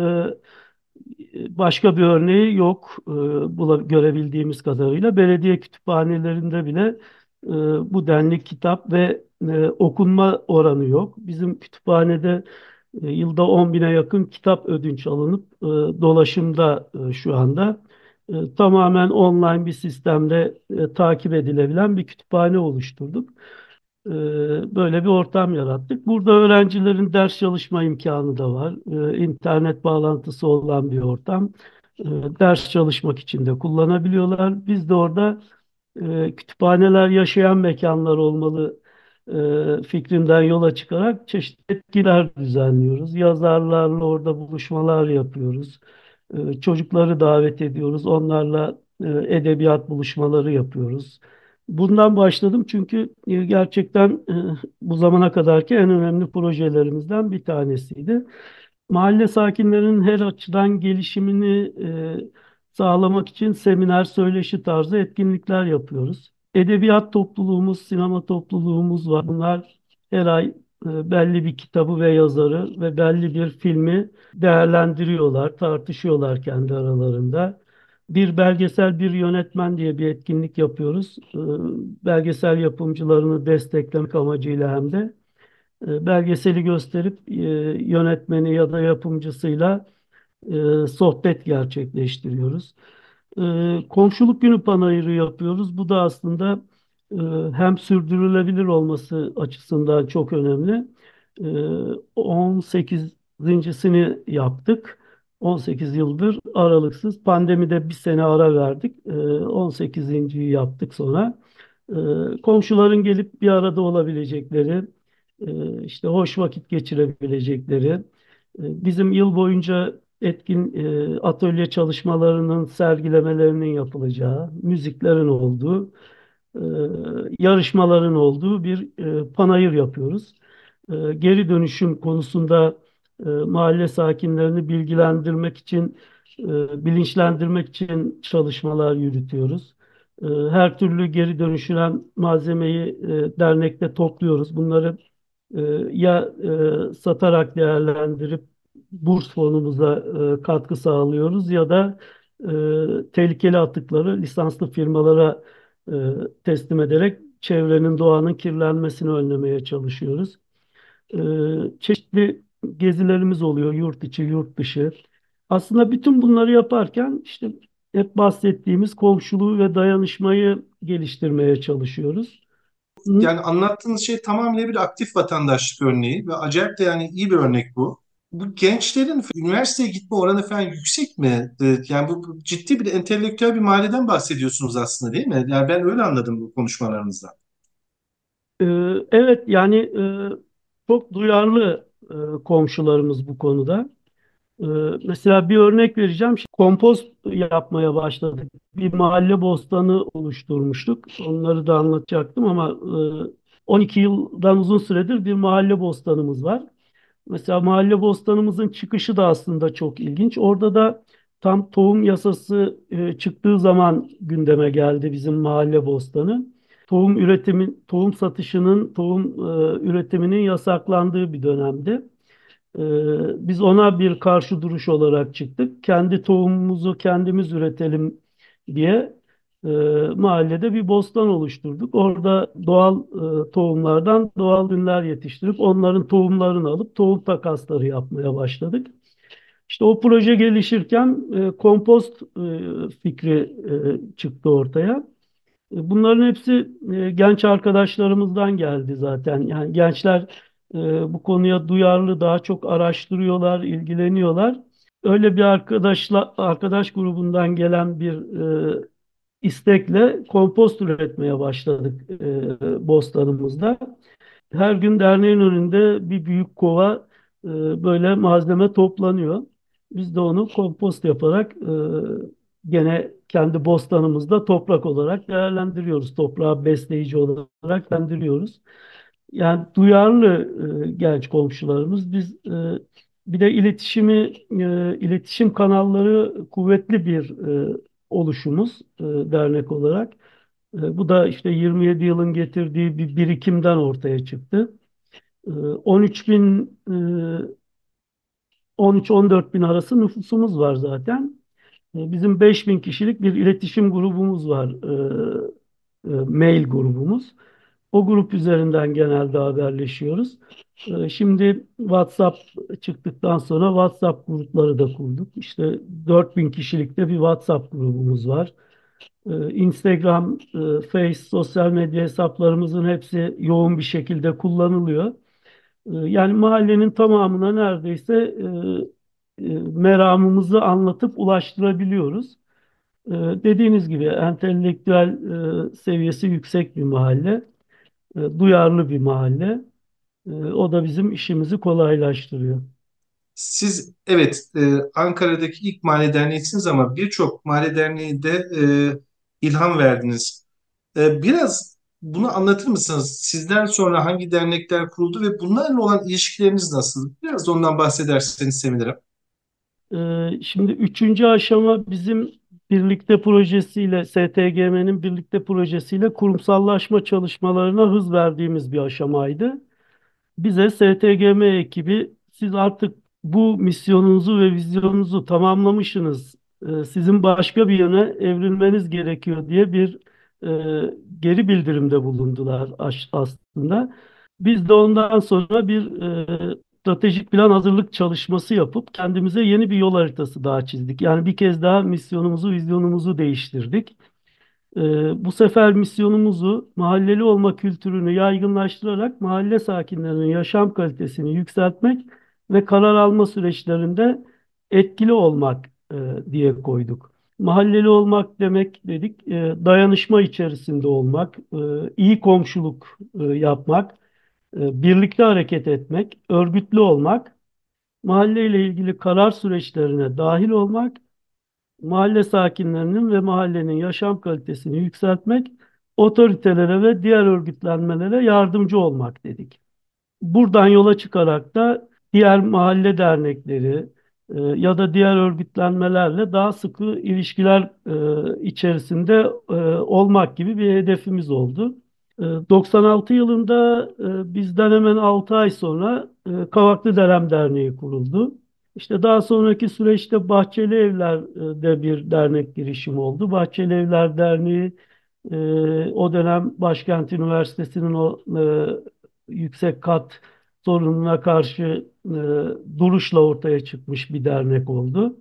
başka 1.57 1.97
bir 1.97 2.01
örneği 2.03 2.55
yok 2.55 2.97
e, 3.07 3.11
bula, 3.57 3.77
görebildiğimiz 3.77 4.61
kadarıyla. 4.61 5.15
Belediye 5.17 5.59
kütüphanelerinde 5.59 6.65
bile 6.65 6.81
e, 7.43 7.49
bu 7.93 8.07
denli 8.07 8.43
kitap 8.43 8.91
ve 8.91 9.23
e, 9.49 9.67
okunma 9.69 10.41
oranı 10.47 10.85
yok. 10.85 11.13
Bizim 11.17 11.59
kütüphanede 11.59 12.43
e, 13.01 13.11
yılda 13.11 13.47
10 13.47 13.73
bine 13.73 13.91
yakın 13.91 14.23
kitap 14.25 14.65
ödünç 14.65 15.07
alınıp 15.07 15.45
e, 15.63 15.65
dolaşımda 16.01 16.89
e, 17.09 17.13
şu 17.13 17.35
anda. 17.35 17.85
Tamamen 18.57 19.09
online 19.09 19.65
bir 19.65 19.71
sistemde 19.71 20.61
takip 20.95 21.33
edilebilen 21.33 21.97
bir 21.97 22.07
kütüphane 22.07 22.59
oluşturduk. 22.59 23.29
Böyle 24.75 25.03
bir 25.03 25.07
ortam 25.09 25.53
yarattık. 25.55 26.05
Burada 26.07 26.31
öğrencilerin 26.31 27.13
ders 27.13 27.37
çalışma 27.37 27.83
imkanı 27.83 28.37
da 28.37 28.53
var. 28.53 28.75
E, 29.13 29.17
internet 29.17 29.83
bağlantısı 29.83 30.47
olan 30.47 30.91
bir 30.91 31.01
ortam. 31.01 31.49
Ders 32.39 32.69
çalışmak 32.69 33.19
için 33.19 33.45
de 33.45 33.59
kullanabiliyorlar. 33.59 34.67
Biz 34.67 34.89
de 34.89 34.93
orada 34.93 35.41
kütüphaneler 36.37 37.09
yaşayan 37.09 37.57
mekanlar 37.57 38.17
olmalı 38.17 38.79
e, 39.33 39.83
fikrinden 39.83 40.41
yola 40.41 40.75
çıkarak 40.75 41.27
çeşitli 41.27 41.75
etkiler 41.75 42.35
düzenliyoruz. 42.35 43.15
Yazarlarla 43.15 44.05
orada 44.05 44.37
buluşmalar 44.39 45.07
yapıyoruz. 45.07 45.79
E, 46.33 46.53
çocukları 46.61 47.19
davet 47.19 47.61
ediyoruz. 47.61 48.05
Onlarla 48.05 48.79
e, 49.03 49.07
edebiyat 49.09 49.89
buluşmaları 49.89 50.51
yapıyoruz. 50.51 51.19
Bundan 51.67 52.15
başladım 52.17 52.65
çünkü 52.67 53.13
e, 53.27 53.45
gerçekten 53.45 54.19
bu 54.81 54.95
zamana 54.97 55.31
kadarki 55.31 55.75
en 55.75 55.89
önemli 55.89 56.31
projelerimizden 56.31 57.31
bir 57.31 57.43
tanesiydi. 57.43 58.25
Mahalle 58.89 59.27
sakinlerinin 59.27 60.03
her 60.03 60.19
açıdan 60.19 60.79
gelişimini 60.79 61.73
sağlamak 62.73 63.29
için 63.29 63.51
seminer, 63.51 64.03
söyleşi 64.03 64.63
tarzı 64.63 64.97
etkinlikler 64.97 65.65
yapıyoruz. 65.65 66.34
Edebiyat 66.55 67.13
topluluğumuz, 67.13 67.81
sinema 67.81 68.25
topluluğumuz 68.25 69.09
var. 69.09 69.27
Bunlar 69.27 69.79
her 70.09 70.25
ay 70.25 70.45
e, 70.85 71.11
belli 71.11 71.45
bir 71.45 71.57
kitabı 71.57 71.99
ve 71.99 72.11
yazarı 72.13 72.81
ve 72.81 72.97
belli 72.97 73.35
bir 73.35 73.49
filmi 73.49 74.09
değerlendiriyorlar, 74.33 75.57
tartışıyorlar 75.57 76.41
kendi 76.41 76.73
aralarında. 76.73 77.61
Bir 78.09 78.37
belgesel 78.37 78.99
bir 78.99 79.11
yönetmen 79.11 79.77
diye 79.77 79.97
bir 79.97 80.07
etkinlik 80.07 80.57
yapıyoruz. 80.57 81.17
E, 81.35 81.39
belgesel 82.05 82.57
yapımcılarını 82.59 83.45
desteklemek 83.45 84.15
amacıyla 84.15 84.75
hem 84.75 84.91
de 84.91 85.13
e, 85.87 86.05
belgeseli 86.05 86.63
gösterip 86.63 87.19
yönetmeni 87.81 88.53
ya 88.55 88.71
da 88.71 88.79
yapımcısıyla 88.81 89.85
sohbet 90.87 91.45
gerçekleştiriyoruz. 91.45 92.75
E, 93.37 93.87
komşuluk 93.89 94.41
günü 94.41 94.61
panayırı 94.63 95.11
yapıyoruz. 95.11 95.77
Bu 95.77 95.89
da 95.89 96.01
aslında 96.01 96.59
e, 97.11 97.15
hem 97.57 97.77
sürdürülebilir 97.77 98.65
olması 98.65 99.33
açısından 99.35 100.05
çok 100.07 100.33
önemli. 100.33 100.87
E, 101.41 101.45
18.sini 102.15 104.19
yaptık. 104.27 104.99
18 105.39 105.95
yıldır 105.95 106.39
aralıksız. 106.55 107.23
Pandemide 107.23 107.89
bir 107.89 107.93
sene 107.93 108.23
ara 108.23 108.55
verdik. 108.55 108.95
E, 109.07 109.11
18.yi 109.45 110.49
yaptık 110.51 110.93
sonra. 110.93 111.37
Komşuların 112.43 113.03
gelip 113.03 113.41
bir 113.41 113.47
arada 113.47 113.81
olabilecekleri, 113.81 114.87
e, 115.47 115.83
işte 115.83 116.07
hoş 116.07 116.37
vakit 116.37 116.69
geçirebilecekleri, 116.69 117.87
e, 117.89 118.03
bizim 118.85 119.11
yıl 119.11 119.35
boyunca 119.35 119.99
etkin 120.21 120.73
e, 121.15 121.19
atölye 121.19 121.69
çalışmalarının 121.69 122.65
sergilemelerinin 122.65 123.73
yapılacağı, 123.73 124.51
müziklerin 124.63 125.27
olduğu, 125.27 125.93
e, 126.55 126.61
yarışmaların 127.39 128.15
olduğu 128.15 128.63
bir 128.63 128.89
e, 129.23 129.33
panayır 129.33 129.71
yapıyoruz. 129.71 130.35
E, 130.91 131.13
geri 131.13 131.49
dönüşüm 131.49 131.99
konusunda 131.99 132.77
e, 133.25 133.29
mahalle 133.29 133.87
sakinlerini 133.87 134.69
bilgilendirmek 134.69 135.57
için, 135.57 135.97
e, 136.39 136.85
bilinçlendirmek 136.85 137.69
için 137.69 138.21
çalışmalar 138.21 138.95
yürütüyoruz. 138.95 139.75
E, 140.21 140.25
her 140.27 140.77
türlü 140.79 141.05
geri 141.07 141.39
dönüşülen 141.39 142.03
malzemeyi 142.15 142.87
e, 143.03 143.39
dernekte 143.39 143.93
topluyoruz. 143.93 144.55
Bunları 144.55 144.97
e, 145.55 145.61
ya 145.91 146.29
e, 146.91 146.93
satarak 146.93 147.55
değerlendirip 147.55 148.43
burs 149.01 149.29
fonumuza 149.29 150.03
e, 150.39 150.41
katkı 150.41 150.75
sağlıyoruz 150.75 151.51
ya 151.51 151.69
da 151.69 151.97
e, 152.39 152.51
tehlikeli 153.13 153.57
atıkları 153.57 154.21
lisanslı 154.21 154.71
firmalara 154.71 155.43
e, 155.91 155.93
teslim 156.43 156.79
ederek 156.79 157.19
çevrenin, 157.41 157.97
doğanın 157.97 158.33
kirlenmesini 158.33 159.09
önlemeye 159.09 159.63
çalışıyoruz. 159.63 160.35
E, 161.13 161.19
çeşitli 161.79 162.43
gezilerimiz 162.77 163.41
oluyor, 163.41 163.73
yurt 163.73 164.03
içi, 164.03 164.23
yurt 164.23 164.57
dışı. 164.57 164.91
Aslında 165.49 165.91
bütün 165.91 166.21
bunları 166.21 166.51
yaparken 166.51 167.21
işte 167.23 167.51
hep 167.93 168.17
bahsettiğimiz 168.17 168.95
komşuluğu 168.95 169.59
ve 169.59 169.75
dayanışmayı 169.75 170.65
geliştirmeye 170.83 171.61
çalışıyoruz. 171.61 172.41
Yani 173.05 173.39
anlattığınız 173.39 174.01
şey 174.01 174.21
tamamıyla 174.21 174.67
bir 174.67 174.75
aktif 174.75 175.15
vatandaşlık 175.15 175.87
örneği 175.87 176.27
ve 176.27 176.35
acayip 176.35 176.77
de 176.77 176.83
yani 176.83 177.09
iyi 177.09 177.31
bir 177.31 177.35
örnek 177.35 177.75
bu. 177.75 178.04
Bu 178.31 178.55
gençlerin 178.55 179.23
üniversiteye 179.35 179.89
gitme 179.89 180.17
oranı 180.17 180.47
falan 180.47 180.61
yüksek 180.61 181.17
mi? 181.17 181.55
Ee, 181.61 181.77
Yani 181.89 182.09
bu 182.09 182.39
ciddi 182.43 182.79
bir 182.79 182.93
entelektüel 182.93 183.55
bir 183.55 183.59
mahalleden 183.59 184.07
bahsediyorsunuz 184.07 184.75
aslında 184.77 185.13
değil 185.13 185.27
mi? 185.27 185.45
Yani 185.47 185.69
ben 185.69 185.83
öyle 185.91 186.01
anladım 186.03 186.41
bu 186.41 186.53
konuşmalarınızdan. 186.53 187.31
Ee, 188.61 188.65
Evet 189.11 189.43
yani 189.47 189.75
e, 189.77 190.03
çok 190.87 191.13
duyarlı 191.13 191.87
e, 192.11 192.43
komşularımız 192.43 193.27
bu 193.27 193.37
konuda. 193.37 193.89
Ee, 194.61 194.65
Mesela 195.07 195.49
bir 195.49 195.57
örnek 195.57 195.99
vereceğim. 195.99 196.35
Kompost 196.53 197.07
yapmaya 197.25 197.95
başladık. 197.95 198.51
Bir 198.77 198.93
mahalle 198.93 199.41
bostanı 199.41 200.03
oluşturmuştuk. 200.03 201.05
Onları 201.27 201.67
da 201.67 201.75
anlatacaktım 201.79 202.45
ama 202.45 202.69
e, 202.71 203.33
12 203.67 204.01
yıldan 204.01 204.57
uzun 204.59 204.79
süredir 204.79 205.25
bir 205.25 205.33
mahalle 205.33 205.79
bostanımız 205.81 206.45
var. 206.45 206.63
Mesela 207.27 207.59
mahalle 207.59 208.01
bostanımızın 208.01 208.69
çıkışı 208.69 209.17
da 209.17 209.27
aslında 209.27 209.73
çok 209.73 209.99
ilginç. 209.99 210.37
Orada 210.37 210.75
da 210.75 211.05
tam 211.41 211.69
tohum 211.71 212.03
yasası 212.03 212.79
e, 212.91 213.17
çıktığı 213.17 213.59
zaman 213.59 214.09
gündeme 214.21 214.69
geldi 214.69 215.11
bizim 215.11 215.33
mahalle 215.35 215.85
bostanı. 215.85 216.45
Tohum 216.87 217.17
üretimin, 217.17 217.83
tohum 217.87 218.13
satışının, 218.13 218.93
tohum 218.93 219.23
e, 219.81 219.85
üretiminin 219.89 220.39
yasaklandığı 220.41 221.33
bir 221.33 221.43
dönemde. 221.43 222.03
Ee, 222.79 223.47
biz 223.47 223.61
ona 223.61 223.99
bir 223.99 224.19
karşı 224.19 224.61
duruş 224.61 224.89
olarak 224.89 225.35
çıktık. 225.35 225.83
Kendi 225.83 226.21
tohumumuzu 226.21 226.97
kendimiz 226.97 227.51
üretelim 227.53 228.21
diye 228.75 229.13
e, 229.65 229.69
mahallede 230.15 230.73
bir 230.73 230.87
bostan 230.87 231.27
oluşturduk. 231.27 231.95
Orada 231.95 232.53
doğal 232.65 232.99
e, 233.47 233.51
tohumlardan 233.51 234.31
doğal 234.37 234.69
ürünler 234.71 235.03
yetiştirip 235.03 235.59
onların 235.59 236.07
tohumlarını 236.07 236.69
alıp 236.69 236.95
tohum 236.95 237.23
takasları 237.23 237.87
yapmaya 237.87 238.35
başladık. 238.35 238.87
İşte 239.69 239.85
o 239.85 239.99
proje 239.99 240.35
gelişirken 240.35 241.25
e, 241.33 241.51
kompost 241.51 242.21
e, 242.23 242.89
fikri 243.03 243.39
e, 244.13 244.15
çıktı 244.17 244.49
ortaya. 244.49 245.07
E, 245.75 245.89
Bunların 245.89 246.27
hepsi 246.27 246.69
e, 246.93 247.11
genç 247.11 247.45
arkadaşlarımızdan 247.45 248.57
geldi 248.57 248.95
zaten. 248.95 249.41
Yani 249.41 249.73
gençler 249.73 250.21
e, 250.75 251.13
bu 251.13 251.23
konuya 251.23 251.67
duyarlı, 251.67 252.21
daha 252.21 252.39
çok 252.39 252.65
araştırıyorlar, 252.65 253.63
ilgileniyorlar. 253.63 254.59
Öyle 255.03 255.35
bir 255.37 255.41
arkadaşla 255.41 256.33
arkadaş 256.37 256.91
grubundan 256.91 257.55
gelen 257.55 257.99
bir 257.99 258.13
e, 258.81 258.94
istekle 259.45 260.23
kompost 260.29 260.81
üretmeye 260.81 261.39
başladık 261.39 262.01
e, 262.11 262.87
bostanımızda. 262.87 263.77
Her 264.53 264.73
gün 264.75 264.99
derneğin 264.99 265.39
önünde 265.39 266.09
bir 266.09 266.25
büyük 266.25 266.55
kova 266.55 267.07
e, 267.45 267.49
böyle 267.83 268.15
malzeme 268.15 268.73
toplanıyor. 268.73 269.43
Biz 269.91 270.15
de 270.15 270.19
onu 270.19 270.47
kompost 270.47 271.05
yaparak 271.05 271.57
e, 271.57 271.71
gene 272.69 273.11
kendi 273.27 273.65
bostanımızda 273.65 274.45
toprak 274.45 274.85
olarak 274.85 275.27
değerlendiriyoruz. 275.27 276.15
Toprağı 276.15 276.65
besleyici 276.65 277.17
olarak 277.17 277.91
değerlendiriyoruz. 277.91 278.61
Yani 279.31 279.65
duyarlı 279.75 280.27
e, 280.87 280.91
genç 280.91 281.29
komşularımız. 281.29 282.13
Biz 282.13 282.35
e, 282.45 282.51
bir 283.27 283.39
de 283.39 283.51
iletişimi, 283.51 284.33
e, 284.51 284.97
iletişim 284.99 285.53
kanalları 285.53 286.45
kuvvetli 286.51 287.05
bir 287.05 287.37
e, 287.47 287.77
oluşumuz 288.09 288.81
e, 288.99 289.03
dernek 289.03 289.71
olarak. 289.71 290.13
E, 290.75 290.97
bu 290.97 291.09
da 291.09 291.27
işte 291.27 291.49
27 291.49 292.05
yılın 292.05 292.33
getirdiği 292.33 292.97
bir 292.97 293.15
birikimden 293.17 293.77
ortaya 293.77 294.25
çıktı. 294.25 294.73
E, 295.47 295.51
13 295.51 296.27
bin, 296.27 296.79
e, 296.89 296.95
13-14 298.77 299.53
bin 299.53 299.61
arası 299.61 300.01
nüfusumuz 300.01 300.59
var 300.59 300.75
zaten. 300.75 301.39
Bizim 301.95 302.39
5 302.39 302.67
bin 302.67 302.79
kişilik 302.79 303.21
bir 303.21 303.33
iletişim 303.35 303.91
grubumuz 303.91 304.49
var, 304.49 304.75
mail 306.27 306.63
grubumuz. 306.67 307.35
O 307.91 308.05
grup 308.05 308.33
üzerinden 308.33 308.93
genelde 308.93 309.37
haberleşiyoruz. 309.37 310.37
Ee, 310.87 311.09
Şimdi 311.09 311.67
WhatsApp 311.77 312.37
çıktıktan 312.81 313.37
sonra 313.37 313.67
WhatsApp 313.69 314.27
grupları 314.27 314.79
da 314.79 314.85
kurduk. 314.93 315.27
İşte 315.35 315.79
4000 316.07 316.51
kişilikte 316.51 317.07
bir 317.07 317.13
WhatsApp 317.13 317.71
grubumuz 317.71 318.27
var. 318.27 318.53
Ee, 319.31 319.51
Instagram, 319.53 320.39
e, 320.55 320.81
Face, 320.81 321.15
sosyal 321.15 321.71
medya 321.71 322.03
hesaplarımızın 322.03 322.85
hepsi 322.89 323.35
yoğun 323.39 323.77
bir 323.77 323.83
şekilde 323.83 324.37
kullanılıyor. 324.37 325.15
Ee, 325.87 325.91
Yani 325.97 326.33
mahallenin 326.33 326.91
tamamına 326.91 327.53
neredeyse 327.53 328.15
e, 329.39 329.45
e, 329.45 329.49
meramımızı 329.59 330.61
anlatıp 330.61 331.13
ulaştırabiliyoruz. 331.19 332.37
Dediğiniz 333.43 333.89
gibi 333.89 334.05
entelektüel 334.05 335.17
seviyesi 335.75 336.27
yüksek 336.27 336.75
bir 336.75 336.83
mahalle 336.83 337.43
duyarlı 338.39 338.89
bir 338.89 338.99
mahalle. 338.99 339.61
E, 340.27 340.31
o 340.31 340.71
da 340.71 340.83
bizim 340.83 341.11
işimizi 341.11 341.57
kolaylaştırıyor. 341.59 342.61
Siz 343.35 343.93
evet 344.07 344.41
e, 344.57 344.75
Ankara'daki 344.95 345.69
ilk 345.69 345.83
mahalle 345.83 346.13
derneğisiniz 346.13 346.67
ama 346.67 346.95
birçok 346.95 347.45
mahalle 347.45 347.75
derneği 347.75 348.23
de 348.23 348.31
e, 349.41 349.47
ilham 349.47 349.77
verdiniz. 349.77 350.45
E, 350.97 351.21
biraz 351.23 351.77
bunu 352.01 352.37
anlatır 352.37 352.67
mısınız? 352.67 353.19
Sizden 353.21 353.65
sonra 353.65 354.05
hangi 354.05 354.31
dernekler 354.31 354.89
kuruldu 354.89 355.21
ve 355.21 355.39
bunlarla 355.39 355.81
olan 355.81 356.07
ilişkileriniz 356.07 356.73
nasıl? 356.73 357.11
Biraz 357.23 357.47
da 357.47 357.51
ondan 357.51 357.77
bahsederseniz 357.77 358.59
sevinirim. 358.59 358.95
E, 359.93 359.97
şimdi 360.41 360.71
üçüncü 360.71 361.25
aşama 361.25 361.87
bizim 361.87 362.31
birlikte 362.69 363.21
projesiyle, 363.21 364.05
STGM'nin 364.05 365.03
birlikte 365.03 365.43
projesiyle 365.43 366.13
kurumsallaşma 366.13 367.03
çalışmalarına 367.03 367.91
hız 367.91 368.11
verdiğimiz 368.11 368.71
bir 368.71 368.77
aşamaydı. 368.77 369.61
Bize 370.37 370.69
STGM 370.69 371.41
ekibi 371.43 372.13
siz 372.31 372.55
artık 372.55 372.97
bu 373.23 373.57
misyonunuzu 373.57 374.39
ve 374.39 374.51
vizyonunuzu 374.51 375.25
tamamlamışsınız 375.25 376.35
e, 376.67 376.83
sizin 376.83 377.23
başka 377.23 377.67
bir 377.67 377.79
yöne 377.79 378.01
evrilmeniz 378.01 378.89
gerekiyor 378.89 379.47
diye 379.49 379.73
bir 379.73 379.99
e, 380.43 380.49
geri 381.19 381.47
bildirimde 381.47 382.03
bulundular 382.03 382.69
aslında. 383.11 383.93
Biz 384.39 384.69
de 384.69 384.73
ondan 384.73 385.19
sonra 385.19 385.67
bir 385.67 386.01
e, 386.01 386.55
stratejik 386.79 387.31
plan 387.31 387.51
hazırlık 387.51 387.93
çalışması 387.93 388.53
yapıp 388.55 388.93
kendimize 388.93 389.43
yeni 389.43 389.69
bir 389.69 389.77
yol 389.77 389.93
haritası 389.93 390.43
daha 390.43 390.65
çizdik. 390.65 391.01
Yani 391.01 391.25
bir 391.25 391.37
kez 391.37 391.61
daha 391.61 391.81
misyonumuzu, 391.81 392.51
vizyonumuzu 392.51 393.17
değiştirdik. 393.17 393.97
Ee, 394.77 395.25
bu 395.25 395.31
sefer 395.31 395.73
misyonumuzu 395.73 396.69
mahalleli 396.75 397.23
olma 397.23 397.55
kültürünü 397.55 398.11
yaygınlaştırarak 398.13 399.21
mahalle 399.21 399.59
sakinlerinin 399.59 400.25
yaşam 400.25 400.73
kalitesini 400.73 401.35
yükseltmek 401.35 402.05
ve 402.51 402.65
karar 402.65 402.95
alma 402.95 403.25
süreçlerinde 403.25 404.25
etkili 404.71 405.13
olmak 405.13 405.65
e, 405.91 405.95
diye 406.31 406.61
koyduk. 406.61 407.11
Mahalleli 407.39 407.89
olmak 407.89 408.39
demek 408.39 408.81
dedik, 408.87 409.27
e, 409.27 409.55
dayanışma 409.65 410.21
içerisinde 410.21 410.87
olmak, 410.87 411.37
e, 411.53 411.57
iyi 411.97 412.19
komşuluk 412.19 412.97
e, 413.19 413.23
yapmak, 413.23 413.91
e, 414.57 414.83
birlikte 414.83 415.23
hareket 415.23 415.67
etmek, 415.67 416.19
örgütlü 416.29 416.79
olmak, 416.79 417.35
mahalleyle 418.03 418.65
ilgili 418.65 418.97
karar 418.97 419.31
süreçlerine 419.31 420.17
dahil 420.17 420.49
olmak 420.49 420.97
mahalle 421.81 422.23
sakinlerinin 422.23 423.11
ve 423.11 423.19
mahallenin 423.19 423.73
yaşam 423.73 424.21
kalitesini 424.21 424.77
yükseltmek, 424.77 425.47
otoritelere 425.97 426.81
ve 426.81 427.03
diğer 427.03 427.25
örgütlenmelere 427.25 428.23
yardımcı 428.25 428.79
olmak 428.79 429.23
dedik. 429.23 429.59
Buradan 430.21 430.67
yola 430.67 430.97
çıkarak 430.97 431.55
da 431.55 431.89
diğer 432.13 432.39
mahalle 432.39 432.97
dernekleri 432.97 433.89
e, 434.29 434.41
ya 434.41 434.77
da 434.77 434.93
diğer 434.93 435.15
örgütlenmelerle 435.17 436.31
daha 436.33 436.51
sıkı 436.53 436.85
ilişkiler 436.99 437.71
e, 438.39 438.41
içerisinde 438.41 439.13
e, 439.49 439.53
olmak 439.77 440.37
gibi 440.37 440.57
bir 440.57 440.73
hedefimiz 440.75 441.31
oldu. 441.31 441.75
E, 442.19 442.23
96 442.23 443.13
yılında 443.13 443.89
e, 443.99 444.33
bizden 444.33 444.71
hemen 444.71 444.95
6 444.97 445.35
ay 445.35 445.49
sonra 445.51 446.09
e, 446.27 446.49
Kavaklı 446.49 446.95
Derem 446.95 447.29
Derneği 447.29 447.75
kuruldu. 447.75 448.35
İşte 448.75 449.03
daha 449.03 449.21
sonraki 449.21 449.69
süreçte 449.69 450.29
Bahçeli 450.29 450.75
Evler'de 450.75 451.83
bir 451.83 452.11
dernek 452.11 452.55
girişimi 452.55 452.99
oldu. 452.99 453.31
Bahçeli 453.31 453.73
Evler 453.73 454.17
Derneği 454.17 454.73
e, 455.31 455.35
o 455.93 456.13
dönem 456.13 456.53
Başkent 456.57 457.13
Üniversitesi'nin 457.13 457.93
o 457.93 458.19
e, 459.29 459.33
yüksek 459.33 459.81
kat 459.83 460.21
sorununa 460.65 461.21
karşı 461.21 461.87
e, 462.05 462.09
duruşla 462.79 463.19
ortaya 463.19 463.59
çıkmış 463.65 464.11
bir 464.13 464.25
dernek 464.25 464.69
oldu. 464.69 465.17